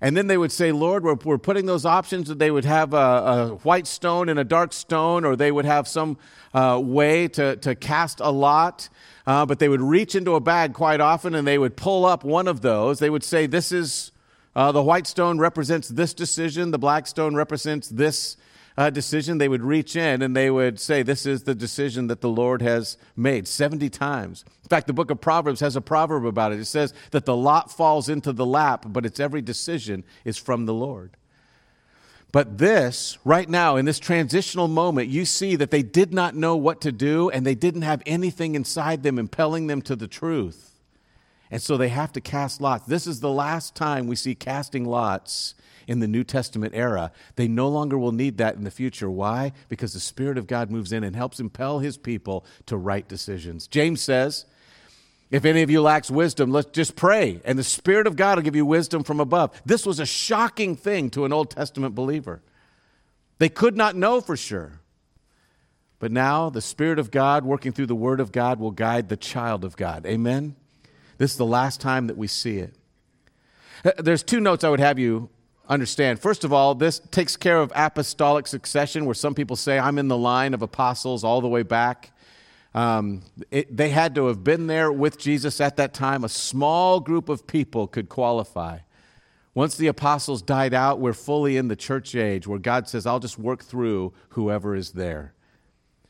and 0.00 0.16
then 0.16 0.26
they 0.26 0.36
would 0.38 0.52
say, 0.52 0.72
Lord, 0.72 1.02
we're, 1.04 1.16
we're 1.24 1.38
putting 1.38 1.66
those 1.66 1.84
options. 1.84 2.28
That 2.28 2.38
they 2.38 2.50
would 2.50 2.64
have 2.64 2.94
a, 2.94 2.96
a, 2.96 3.48
white 3.62 3.86
stone 3.86 4.28
and 4.28 4.38
a 4.38 4.44
dark 4.44 4.72
stone, 4.72 5.24
or 5.24 5.36
they 5.36 5.50
would 5.50 5.64
have 5.64 5.88
some 5.88 6.18
uh, 6.52 6.80
way 6.82 7.28
to, 7.28 7.56
to 7.56 7.74
cast 7.74 8.20
a 8.20 8.30
lot. 8.30 8.88
Uh, 9.26 9.46
but 9.46 9.58
they 9.58 9.68
would 9.68 9.80
reach 9.80 10.14
into 10.14 10.34
a 10.34 10.40
bag 10.40 10.74
quite 10.74 11.00
often 11.00 11.34
and 11.34 11.46
they 11.46 11.58
would 11.58 11.76
pull 11.76 12.04
up 12.04 12.24
one 12.24 12.46
of 12.46 12.60
those. 12.60 12.98
They 12.98 13.10
would 13.10 13.24
say, 13.24 13.46
This 13.46 13.72
is 13.72 14.12
uh, 14.54 14.70
the 14.72 14.82
white 14.82 15.06
stone 15.06 15.38
represents 15.38 15.88
this 15.88 16.12
decision, 16.14 16.70
the 16.70 16.78
black 16.78 17.06
stone 17.06 17.34
represents 17.34 17.88
this 17.88 18.36
uh, 18.76 18.90
decision, 18.90 19.38
they 19.38 19.48
would 19.48 19.62
reach 19.62 19.96
in 19.96 20.20
and 20.20 20.36
they 20.36 20.50
would 20.50 20.78
say, 20.78 21.02
This 21.02 21.24
is 21.24 21.44
the 21.44 21.54
decision 21.54 22.08
that 22.08 22.20
the 22.20 22.28
Lord 22.28 22.60
has 22.60 22.98
made 23.16 23.48
70 23.48 23.88
times. 23.88 24.44
In 24.62 24.68
fact, 24.68 24.86
the 24.86 24.92
book 24.92 25.10
of 25.10 25.20
Proverbs 25.20 25.60
has 25.60 25.76
a 25.76 25.80
proverb 25.80 26.26
about 26.26 26.52
it. 26.52 26.60
It 26.60 26.66
says 26.66 26.92
that 27.12 27.24
the 27.24 27.36
lot 27.36 27.70
falls 27.70 28.08
into 28.08 28.32
the 28.32 28.46
lap, 28.46 28.86
but 28.88 29.06
its 29.06 29.20
every 29.20 29.42
decision 29.42 30.04
is 30.24 30.36
from 30.36 30.66
the 30.66 30.74
Lord. 30.74 31.16
But 32.34 32.58
this, 32.58 33.16
right 33.24 33.48
now, 33.48 33.76
in 33.76 33.84
this 33.84 34.00
transitional 34.00 34.66
moment, 34.66 35.08
you 35.08 35.24
see 35.24 35.54
that 35.54 35.70
they 35.70 35.84
did 35.84 36.12
not 36.12 36.34
know 36.34 36.56
what 36.56 36.80
to 36.80 36.90
do 36.90 37.30
and 37.30 37.46
they 37.46 37.54
didn't 37.54 37.82
have 37.82 38.02
anything 38.06 38.56
inside 38.56 39.04
them 39.04 39.20
impelling 39.20 39.68
them 39.68 39.80
to 39.82 39.94
the 39.94 40.08
truth. 40.08 40.80
And 41.48 41.62
so 41.62 41.76
they 41.76 41.90
have 41.90 42.10
to 42.14 42.20
cast 42.20 42.60
lots. 42.60 42.86
This 42.86 43.06
is 43.06 43.20
the 43.20 43.30
last 43.30 43.76
time 43.76 44.08
we 44.08 44.16
see 44.16 44.34
casting 44.34 44.84
lots 44.84 45.54
in 45.86 46.00
the 46.00 46.08
New 46.08 46.24
Testament 46.24 46.74
era. 46.74 47.12
They 47.36 47.46
no 47.46 47.68
longer 47.68 47.96
will 47.96 48.10
need 48.10 48.38
that 48.38 48.56
in 48.56 48.64
the 48.64 48.70
future. 48.72 49.08
Why? 49.08 49.52
Because 49.68 49.92
the 49.92 50.00
Spirit 50.00 50.36
of 50.36 50.48
God 50.48 50.72
moves 50.72 50.90
in 50.90 51.04
and 51.04 51.14
helps 51.14 51.38
impel 51.38 51.78
his 51.78 51.96
people 51.96 52.44
to 52.66 52.76
right 52.76 53.06
decisions. 53.06 53.68
James 53.68 54.00
says 54.00 54.44
If 55.34 55.44
any 55.44 55.62
of 55.62 55.70
you 55.70 55.82
lacks 55.82 56.12
wisdom, 56.12 56.52
let's 56.52 56.70
just 56.70 56.94
pray, 56.94 57.40
and 57.44 57.58
the 57.58 57.64
Spirit 57.64 58.06
of 58.06 58.14
God 58.14 58.38
will 58.38 58.44
give 58.44 58.54
you 58.54 58.64
wisdom 58.64 59.02
from 59.02 59.18
above. 59.18 59.50
This 59.66 59.84
was 59.84 59.98
a 59.98 60.06
shocking 60.06 60.76
thing 60.76 61.10
to 61.10 61.24
an 61.24 61.32
Old 61.32 61.50
Testament 61.50 61.96
believer. 61.96 62.40
They 63.38 63.48
could 63.48 63.76
not 63.76 63.96
know 63.96 64.20
for 64.20 64.36
sure. 64.36 64.78
But 65.98 66.12
now 66.12 66.50
the 66.50 66.60
Spirit 66.60 67.00
of 67.00 67.10
God, 67.10 67.44
working 67.44 67.72
through 67.72 67.86
the 67.86 67.96
Word 67.96 68.20
of 68.20 68.30
God, 68.30 68.60
will 68.60 68.70
guide 68.70 69.08
the 69.08 69.16
child 69.16 69.64
of 69.64 69.76
God. 69.76 70.06
Amen? 70.06 70.54
This 71.18 71.32
is 71.32 71.36
the 71.36 71.44
last 71.44 71.80
time 71.80 72.06
that 72.06 72.16
we 72.16 72.28
see 72.28 72.58
it. 72.58 72.76
Uh, 73.84 73.90
there's 73.98 74.22
two 74.22 74.38
notes 74.38 74.62
I 74.62 74.68
would 74.68 74.78
have 74.78 75.00
you 75.00 75.30
understand. 75.68 76.20
First 76.20 76.44
of 76.44 76.52
all, 76.52 76.76
this 76.76 77.00
takes 77.10 77.36
care 77.36 77.58
of 77.58 77.72
apostolic 77.74 78.46
succession, 78.46 79.04
where 79.04 79.16
some 79.16 79.34
people 79.34 79.56
say, 79.56 79.80
I'm 79.80 79.98
in 79.98 80.06
the 80.06 80.16
line 80.16 80.54
of 80.54 80.62
apostles 80.62 81.24
all 81.24 81.40
the 81.40 81.48
way 81.48 81.64
back. 81.64 82.12
Um, 82.74 83.22
it, 83.50 83.74
they 83.74 83.90
had 83.90 84.14
to 84.16 84.26
have 84.26 84.42
been 84.42 84.66
there 84.66 84.90
with 84.90 85.18
Jesus 85.18 85.60
at 85.60 85.76
that 85.76 85.94
time. 85.94 86.24
A 86.24 86.28
small 86.28 86.98
group 87.00 87.28
of 87.28 87.46
people 87.46 87.86
could 87.86 88.08
qualify. 88.08 88.80
Once 89.54 89.76
the 89.76 89.86
apostles 89.86 90.42
died 90.42 90.74
out, 90.74 90.98
we're 90.98 91.12
fully 91.12 91.56
in 91.56 91.68
the 91.68 91.76
church 91.76 92.16
age 92.16 92.46
where 92.46 92.58
God 92.58 92.88
says, 92.88 93.06
I'll 93.06 93.20
just 93.20 93.38
work 93.38 93.62
through 93.62 94.12
whoever 94.30 94.74
is 94.74 94.92
there. 94.92 95.32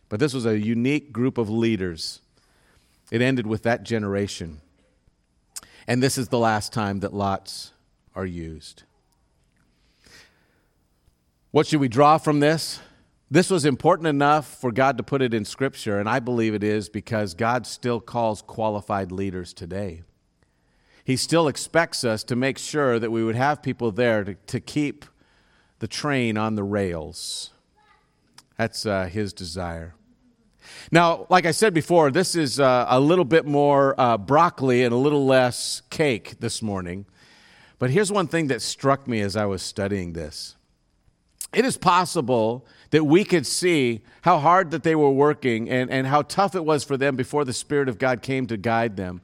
But 0.08 0.18
this 0.18 0.32
was 0.32 0.46
a 0.46 0.58
unique 0.58 1.12
group 1.12 1.36
of 1.36 1.50
leaders. 1.50 2.22
It 3.10 3.20
ended 3.20 3.46
with 3.46 3.62
that 3.64 3.82
generation. 3.82 4.62
And 5.86 6.02
this 6.02 6.16
is 6.16 6.28
the 6.28 6.38
last 6.38 6.72
time 6.72 7.00
that 7.00 7.12
lots 7.12 7.72
are 8.14 8.24
used. 8.24 8.84
What 11.50 11.66
should 11.66 11.80
we 11.80 11.88
draw 11.88 12.16
from 12.16 12.40
this? 12.40 12.80
This 13.30 13.50
was 13.50 13.64
important 13.64 14.06
enough 14.06 14.46
for 14.60 14.70
God 14.70 14.98
to 14.98 15.02
put 15.02 15.22
it 15.22 15.32
in 15.32 15.44
Scripture, 15.44 15.98
and 15.98 16.08
I 16.08 16.20
believe 16.20 16.54
it 16.54 16.62
is 16.62 16.88
because 16.88 17.34
God 17.34 17.66
still 17.66 18.00
calls 18.00 18.42
qualified 18.42 19.10
leaders 19.10 19.54
today. 19.54 20.02
He 21.04 21.16
still 21.16 21.48
expects 21.48 22.04
us 22.04 22.22
to 22.24 22.36
make 22.36 22.58
sure 22.58 22.98
that 22.98 23.10
we 23.10 23.24
would 23.24 23.36
have 23.36 23.62
people 23.62 23.90
there 23.90 24.24
to, 24.24 24.34
to 24.34 24.60
keep 24.60 25.04
the 25.78 25.88
train 25.88 26.36
on 26.36 26.54
the 26.54 26.62
rails. 26.62 27.50
That's 28.56 28.86
uh, 28.86 29.06
His 29.06 29.32
desire. 29.32 29.94
Now, 30.90 31.26
like 31.28 31.46
I 31.46 31.50
said 31.50 31.74
before, 31.74 32.10
this 32.10 32.34
is 32.34 32.60
uh, 32.60 32.86
a 32.88 33.00
little 33.00 33.24
bit 33.24 33.44
more 33.46 33.98
uh, 34.00 34.16
broccoli 34.16 34.84
and 34.84 34.92
a 34.94 34.98
little 34.98 35.26
less 35.26 35.82
cake 35.90 36.36
this 36.40 36.62
morning. 36.62 37.06
But 37.78 37.90
here's 37.90 38.12
one 38.12 38.28
thing 38.28 38.46
that 38.48 38.62
struck 38.62 39.06
me 39.06 39.20
as 39.20 39.36
I 39.36 39.46
was 39.46 39.62
studying 39.62 40.12
this. 40.12 40.56
It 41.52 41.64
is 41.64 41.76
possible 41.76 42.66
that 42.94 43.02
we 43.02 43.24
could 43.24 43.44
see 43.44 44.00
how 44.22 44.38
hard 44.38 44.70
that 44.70 44.84
they 44.84 44.94
were 44.94 45.10
working 45.10 45.68
and, 45.68 45.90
and 45.90 46.06
how 46.06 46.22
tough 46.22 46.54
it 46.54 46.64
was 46.64 46.84
for 46.84 46.96
them 46.96 47.16
before 47.16 47.44
the 47.44 47.52
Spirit 47.52 47.88
of 47.88 47.98
God 47.98 48.22
came 48.22 48.46
to 48.46 48.56
guide 48.56 48.96
them. 48.96 49.20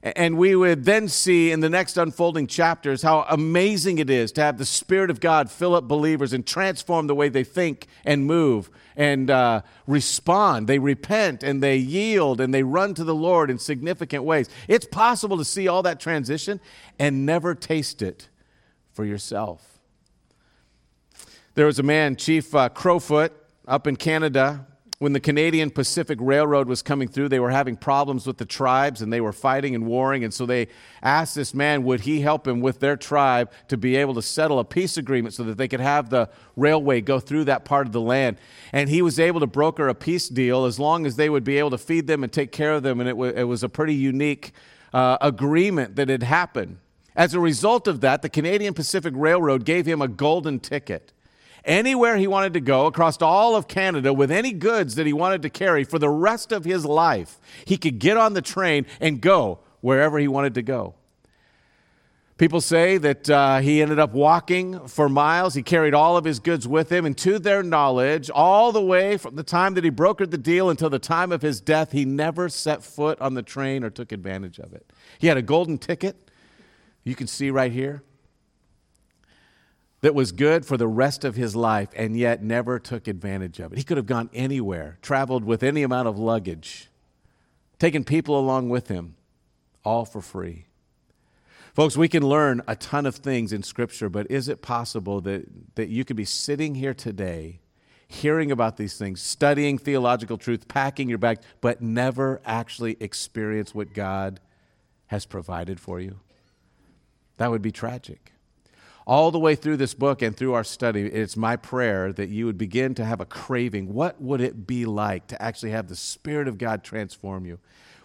And 0.00 0.38
we 0.38 0.54
would 0.54 0.84
then 0.84 1.08
see 1.08 1.50
in 1.50 1.58
the 1.58 1.68
next 1.68 1.96
unfolding 1.96 2.46
chapters 2.46 3.02
how 3.02 3.26
amazing 3.28 3.98
it 3.98 4.10
is 4.10 4.30
to 4.32 4.42
have 4.42 4.58
the 4.58 4.64
Spirit 4.64 5.10
of 5.10 5.18
God 5.18 5.50
fill 5.50 5.74
up 5.74 5.88
believers 5.88 6.32
and 6.32 6.46
transform 6.46 7.08
the 7.08 7.14
way 7.16 7.28
they 7.28 7.42
think 7.42 7.88
and 8.04 8.26
move 8.26 8.70
and 8.94 9.28
uh, 9.28 9.62
respond. 9.88 10.68
They 10.68 10.78
repent 10.78 11.42
and 11.42 11.60
they 11.60 11.78
yield 11.78 12.40
and 12.40 12.54
they 12.54 12.62
run 12.62 12.94
to 12.94 13.02
the 13.02 13.12
Lord 13.12 13.50
in 13.50 13.58
significant 13.58 14.22
ways. 14.22 14.48
It's 14.68 14.86
possible 14.86 15.36
to 15.36 15.44
see 15.44 15.66
all 15.66 15.82
that 15.82 15.98
transition 15.98 16.60
and 16.96 17.26
never 17.26 17.56
taste 17.56 18.02
it 18.02 18.28
for 18.92 19.04
yourself. 19.04 19.79
There 21.60 21.66
was 21.66 21.78
a 21.78 21.82
man, 21.82 22.16
Chief 22.16 22.54
uh, 22.54 22.70
Crowfoot, 22.70 23.32
up 23.68 23.86
in 23.86 23.96
Canada. 23.96 24.66
When 24.98 25.12
the 25.12 25.20
Canadian 25.20 25.70
Pacific 25.70 26.18
Railroad 26.18 26.68
was 26.68 26.80
coming 26.80 27.06
through, 27.06 27.28
they 27.28 27.38
were 27.38 27.50
having 27.50 27.76
problems 27.76 28.26
with 28.26 28.38
the 28.38 28.46
tribes 28.46 29.02
and 29.02 29.12
they 29.12 29.20
were 29.20 29.34
fighting 29.34 29.74
and 29.74 29.84
warring. 29.84 30.24
And 30.24 30.32
so 30.32 30.46
they 30.46 30.68
asked 31.02 31.34
this 31.34 31.52
man, 31.52 31.84
would 31.84 32.00
he 32.00 32.22
help 32.22 32.48
him 32.48 32.62
with 32.62 32.80
their 32.80 32.96
tribe 32.96 33.52
to 33.68 33.76
be 33.76 33.96
able 33.96 34.14
to 34.14 34.22
settle 34.22 34.58
a 34.58 34.64
peace 34.64 34.96
agreement 34.96 35.34
so 35.34 35.42
that 35.42 35.58
they 35.58 35.68
could 35.68 35.80
have 35.80 36.08
the 36.08 36.30
railway 36.56 37.02
go 37.02 37.20
through 37.20 37.44
that 37.44 37.66
part 37.66 37.86
of 37.86 37.92
the 37.92 38.00
land? 38.00 38.38
And 38.72 38.88
he 38.88 39.02
was 39.02 39.20
able 39.20 39.40
to 39.40 39.46
broker 39.46 39.86
a 39.88 39.94
peace 39.94 40.30
deal 40.30 40.64
as 40.64 40.78
long 40.78 41.04
as 41.04 41.16
they 41.16 41.28
would 41.28 41.44
be 41.44 41.58
able 41.58 41.72
to 41.72 41.78
feed 41.78 42.06
them 42.06 42.24
and 42.24 42.32
take 42.32 42.52
care 42.52 42.72
of 42.72 42.82
them. 42.82 43.00
And 43.00 43.08
it, 43.10 43.12
w- 43.12 43.34
it 43.36 43.44
was 43.44 43.62
a 43.62 43.68
pretty 43.68 43.94
unique 43.94 44.52
uh, 44.94 45.18
agreement 45.20 45.96
that 45.96 46.08
had 46.08 46.22
happened. 46.22 46.78
As 47.14 47.34
a 47.34 47.38
result 47.38 47.86
of 47.86 48.00
that, 48.00 48.22
the 48.22 48.30
Canadian 48.30 48.72
Pacific 48.72 49.12
Railroad 49.14 49.66
gave 49.66 49.84
him 49.84 50.00
a 50.00 50.08
golden 50.08 50.58
ticket 50.58 51.12
anywhere 51.64 52.16
he 52.16 52.26
wanted 52.26 52.54
to 52.54 52.60
go 52.60 52.86
across 52.86 53.20
all 53.20 53.56
of 53.56 53.68
Canada 53.68 54.12
with 54.12 54.30
any 54.30 54.52
goods 54.52 54.94
that 54.94 55.06
he 55.06 55.12
wanted 55.12 55.42
to 55.42 55.50
carry 55.50 55.84
for 55.84 55.98
the 55.98 56.08
rest 56.08 56.52
of 56.52 56.64
his 56.64 56.84
life. 56.84 57.40
He 57.64 57.76
could 57.76 57.98
get 57.98 58.16
on 58.16 58.34
the 58.34 58.42
train 58.42 58.86
and 59.00 59.20
go 59.20 59.60
wherever 59.80 60.18
he 60.18 60.28
wanted 60.28 60.54
to 60.54 60.62
go. 60.62 60.94
People 62.38 62.62
say 62.62 62.96
that 62.96 63.28
uh, 63.28 63.58
he 63.58 63.82
ended 63.82 63.98
up 63.98 64.14
walking 64.14 64.88
for 64.88 65.10
miles. 65.10 65.52
He 65.52 65.62
carried 65.62 65.92
all 65.92 66.16
of 66.16 66.24
his 66.24 66.38
goods 66.38 66.66
with 66.66 66.90
him, 66.90 67.04
and 67.04 67.16
to 67.18 67.38
their 67.38 67.62
knowledge, 67.62 68.30
all 68.30 68.72
the 68.72 68.80
way 68.80 69.18
from 69.18 69.36
the 69.36 69.42
time 69.42 69.74
that 69.74 69.84
he 69.84 69.90
brokered 69.90 70.30
the 70.30 70.38
deal 70.38 70.70
until 70.70 70.88
the 70.88 70.98
time 70.98 71.32
of 71.32 71.42
his 71.42 71.60
death, 71.60 71.92
he 71.92 72.06
never 72.06 72.48
set 72.48 72.82
foot 72.82 73.20
on 73.20 73.34
the 73.34 73.42
train 73.42 73.84
or 73.84 73.90
took 73.90 74.10
advantage 74.10 74.58
of 74.58 74.72
it. 74.72 74.90
He 75.18 75.26
had 75.26 75.36
a 75.36 75.42
golden 75.42 75.76
ticket, 75.76 76.30
you 77.04 77.14
can 77.14 77.26
see 77.26 77.50
right 77.50 77.72
here 77.72 78.02
that 80.02 80.14
was 80.14 80.32
good 80.32 80.64
for 80.64 80.76
the 80.76 80.88
rest 80.88 81.24
of 81.24 81.36
his 81.36 81.54
life 81.54 81.90
and 81.94 82.16
yet 82.16 82.42
never 82.42 82.78
took 82.78 83.06
advantage 83.06 83.60
of 83.60 83.72
it. 83.72 83.78
He 83.78 83.84
could 83.84 83.98
have 83.98 84.06
gone 84.06 84.30
anywhere, 84.32 84.98
traveled 85.02 85.44
with 85.44 85.62
any 85.62 85.82
amount 85.82 86.08
of 86.08 86.18
luggage, 86.18 86.88
taken 87.78 88.04
people 88.04 88.38
along 88.38 88.70
with 88.70 88.88
him, 88.88 89.16
all 89.84 90.04
for 90.04 90.20
free. 90.20 90.66
Folks, 91.74 91.96
we 91.96 92.08
can 92.08 92.26
learn 92.26 92.62
a 92.66 92.74
ton 92.74 93.06
of 93.06 93.16
things 93.16 93.52
in 93.52 93.62
Scripture, 93.62 94.08
but 94.08 94.28
is 94.30 94.48
it 94.48 94.62
possible 94.62 95.20
that, 95.20 95.76
that 95.76 95.88
you 95.88 96.04
could 96.04 96.16
be 96.16 96.24
sitting 96.24 96.74
here 96.74 96.94
today, 96.94 97.60
hearing 98.08 98.50
about 98.50 98.76
these 98.76 98.96
things, 98.96 99.22
studying 99.22 99.78
theological 99.78 100.36
truth, 100.36 100.66
packing 100.66 101.08
your 101.08 101.18
bag, 101.18 101.38
but 101.60 101.80
never 101.80 102.40
actually 102.44 102.96
experience 103.00 103.74
what 103.74 103.94
God 103.94 104.40
has 105.06 105.26
provided 105.26 105.78
for 105.78 106.00
you? 106.00 106.18
That 107.36 107.50
would 107.50 107.62
be 107.62 107.70
tragic 107.70 108.32
all 109.06 109.30
the 109.30 109.38
way 109.38 109.54
through 109.54 109.76
this 109.76 109.94
book 109.94 110.22
and 110.22 110.36
through 110.36 110.54
our 110.54 110.64
study, 110.64 111.02
it's 111.02 111.36
my 111.36 111.56
prayer 111.56 112.12
that 112.12 112.28
you 112.28 112.46
would 112.46 112.58
begin 112.58 112.94
to 112.94 113.04
have 113.04 113.20
a 113.20 113.26
craving. 113.26 113.92
What 113.92 114.20
would 114.20 114.40
it 114.40 114.66
be 114.66 114.86
like 114.86 115.26
to 115.28 115.42
actually 115.42 115.70
have 115.70 115.88
the 115.88 115.96
Spirit 115.96 116.48
of 116.48 116.58
God 116.58 116.84
transform 116.84 117.46
you? 117.46 117.58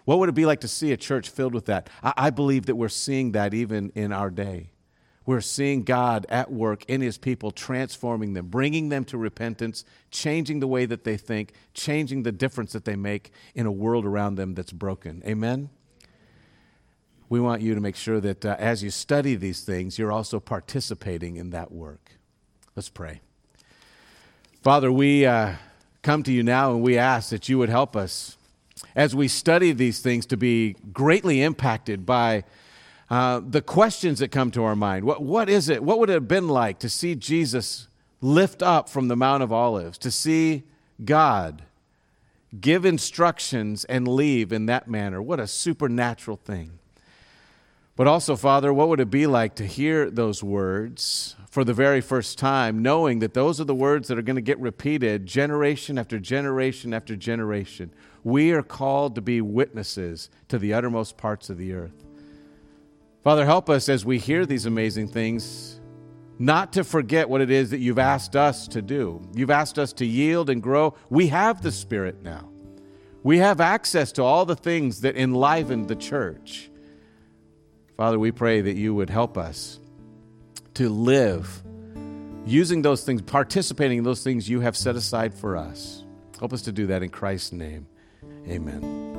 What 0.04 0.20
would 0.20 0.28
it 0.28 0.36
be 0.36 0.46
like 0.46 0.60
to 0.60 0.68
see 0.68 0.92
a 0.92 0.96
church 0.96 1.28
filled 1.28 1.52
with 1.52 1.66
that? 1.66 1.90
I, 2.02 2.30
believe 2.30 2.66
that 2.66 2.76
we're 2.76 2.88
seeing 2.88 3.32
that 3.32 3.52
even 3.52 3.90
in 3.94 4.12
our 4.12 4.30
day. 4.30 4.70
We're 5.26 5.40
seeing 5.40 5.82
God 5.82 6.24
at 6.28 6.52
work 6.52 6.84
in 6.86 7.00
His 7.00 7.18
people, 7.18 7.50
transforming 7.50 8.34
them, 8.34 8.46
bringing 8.46 8.88
them 8.88 9.04
to 9.06 9.18
repentance, 9.18 9.84
changing 10.12 10.60
the 10.60 10.68
way 10.68 10.86
that 10.86 11.02
they 11.02 11.16
think, 11.16 11.52
changing 11.74 12.22
the 12.22 12.30
difference 12.30 12.72
that 12.72 12.84
they 12.84 12.94
make 12.94 13.32
in 13.56 13.66
a 13.66 13.72
world 13.72 14.06
around 14.06 14.36
them 14.36 14.54
that's 14.54 14.72
broken. 14.72 15.22
Amen? 15.26 15.70
We 17.28 17.40
want 17.40 17.62
you 17.62 17.74
to 17.74 17.80
make 17.80 17.96
sure 17.96 18.20
that 18.20 18.44
uh, 18.44 18.56
as 18.58 18.82
you 18.82 18.90
study 18.90 19.34
these 19.34 19.62
things, 19.62 19.98
you're 19.98 20.12
also 20.12 20.38
participating 20.38 21.36
in 21.36 21.50
that 21.50 21.72
work. 21.72 22.12
Let's 22.74 22.88
pray. 22.88 23.20
Father, 24.62 24.92
we 24.92 25.26
uh, 25.26 25.54
come 26.02 26.22
to 26.22 26.32
you 26.32 26.42
now 26.42 26.72
and 26.72 26.82
we 26.82 26.98
ask 26.98 27.30
that 27.30 27.48
you 27.48 27.58
would 27.58 27.68
help 27.68 27.96
us 27.96 28.36
as 28.94 29.14
we 29.14 29.28
study 29.28 29.72
these 29.72 30.00
things 30.00 30.26
to 30.26 30.36
be 30.36 30.76
greatly 30.92 31.42
impacted 31.42 32.06
by 32.06 32.44
uh, 33.08 33.40
the 33.46 33.62
questions 33.62 34.18
that 34.18 34.28
come 34.28 34.50
to 34.50 34.64
our 34.64 34.76
mind. 34.76 35.04
What, 35.04 35.22
what 35.22 35.48
is 35.48 35.68
it? 35.68 35.82
What 35.82 35.98
would 35.98 36.10
it 36.10 36.14
have 36.14 36.28
been 36.28 36.48
like 36.48 36.78
to 36.80 36.88
see 36.88 37.14
Jesus 37.14 37.88
lift 38.20 38.62
up 38.62 38.88
from 38.88 39.08
the 39.08 39.16
Mount 39.16 39.42
of 39.42 39.52
Olives, 39.52 39.98
to 39.98 40.10
see 40.10 40.64
God 41.04 41.62
give 42.60 42.84
instructions 42.84 43.84
and 43.84 44.08
leave 44.08 44.52
in 44.52 44.66
that 44.66 44.88
manner? 44.88 45.22
What 45.22 45.40
a 45.40 45.46
supernatural 45.46 46.36
thing. 46.36 46.78
But 47.96 48.06
also, 48.06 48.36
Father, 48.36 48.74
what 48.74 48.88
would 48.90 49.00
it 49.00 49.10
be 49.10 49.26
like 49.26 49.54
to 49.56 49.66
hear 49.66 50.10
those 50.10 50.42
words 50.42 51.34
for 51.50 51.64
the 51.64 51.72
very 51.72 52.02
first 52.02 52.38
time, 52.38 52.82
knowing 52.82 53.20
that 53.20 53.32
those 53.32 53.58
are 53.58 53.64
the 53.64 53.74
words 53.74 54.08
that 54.08 54.18
are 54.18 54.22
going 54.22 54.36
to 54.36 54.42
get 54.42 54.60
repeated 54.60 55.24
generation 55.24 55.98
after 55.98 56.18
generation 56.18 56.92
after 56.92 57.16
generation? 57.16 57.90
We 58.22 58.52
are 58.52 58.62
called 58.62 59.14
to 59.14 59.22
be 59.22 59.40
witnesses 59.40 60.28
to 60.48 60.58
the 60.58 60.74
uttermost 60.74 61.16
parts 61.16 61.48
of 61.48 61.56
the 61.56 61.72
earth. 61.72 62.04
Father, 63.24 63.46
help 63.46 63.70
us 63.70 63.88
as 63.88 64.04
we 64.04 64.18
hear 64.18 64.44
these 64.44 64.66
amazing 64.66 65.08
things 65.08 65.80
not 66.38 66.74
to 66.74 66.84
forget 66.84 67.30
what 67.30 67.40
it 67.40 67.50
is 67.50 67.70
that 67.70 67.78
you've 67.78 67.98
asked 67.98 68.36
us 68.36 68.68
to 68.68 68.82
do. 68.82 69.26
You've 69.34 69.50
asked 69.50 69.78
us 69.78 69.94
to 69.94 70.04
yield 70.04 70.50
and 70.50 70.62
grow. 70.62 70.94
We 71.08 71.28
have 71.28 71.62
the 71.62 71.72
Spirit 71.72 72.22
now, 72.22 72.50
we 73.22 73.38
have 73.38 73.58
access 73.58 74.12
to 74.12 74.22
all 74.22 74.44
the 74.44 74.54
things 74.54 75.00
that 75.00 75.16
enliven 75.16 75.86
the 75.86 75.96
church. 75.96 76.70
Father, 77.96 78.18
we 78.18 78.30
pray 78.30 78.60
that 78.60 78.76
you 78.76 78.94
would 78.94 79.10
help 79.10 79.38
us 79.38 79.80
to 80.74 80.88
live 80.88 81.62
using 82.44 82.82
those 82.82 83.04
things, 83.04 83.22
participating 83.22 83.98
in 83.98 84.04
those 84.04 84.22
things 84.22 84.48
you 84.48 84.60
have 84.60 84.76
set 84.76 84.96
aside 84.96 85.34
for 85.34 85.56
us. 85.56 86.04
Help 86.38 86.52
us 86.52 86.62
to 86.62 86.72
do 86.72 86.86
that 86.88 87.02
in 87.02 87.08
Christ's 87.08 87.52
name. 87.52 87.86
Amen. 88.46 89.15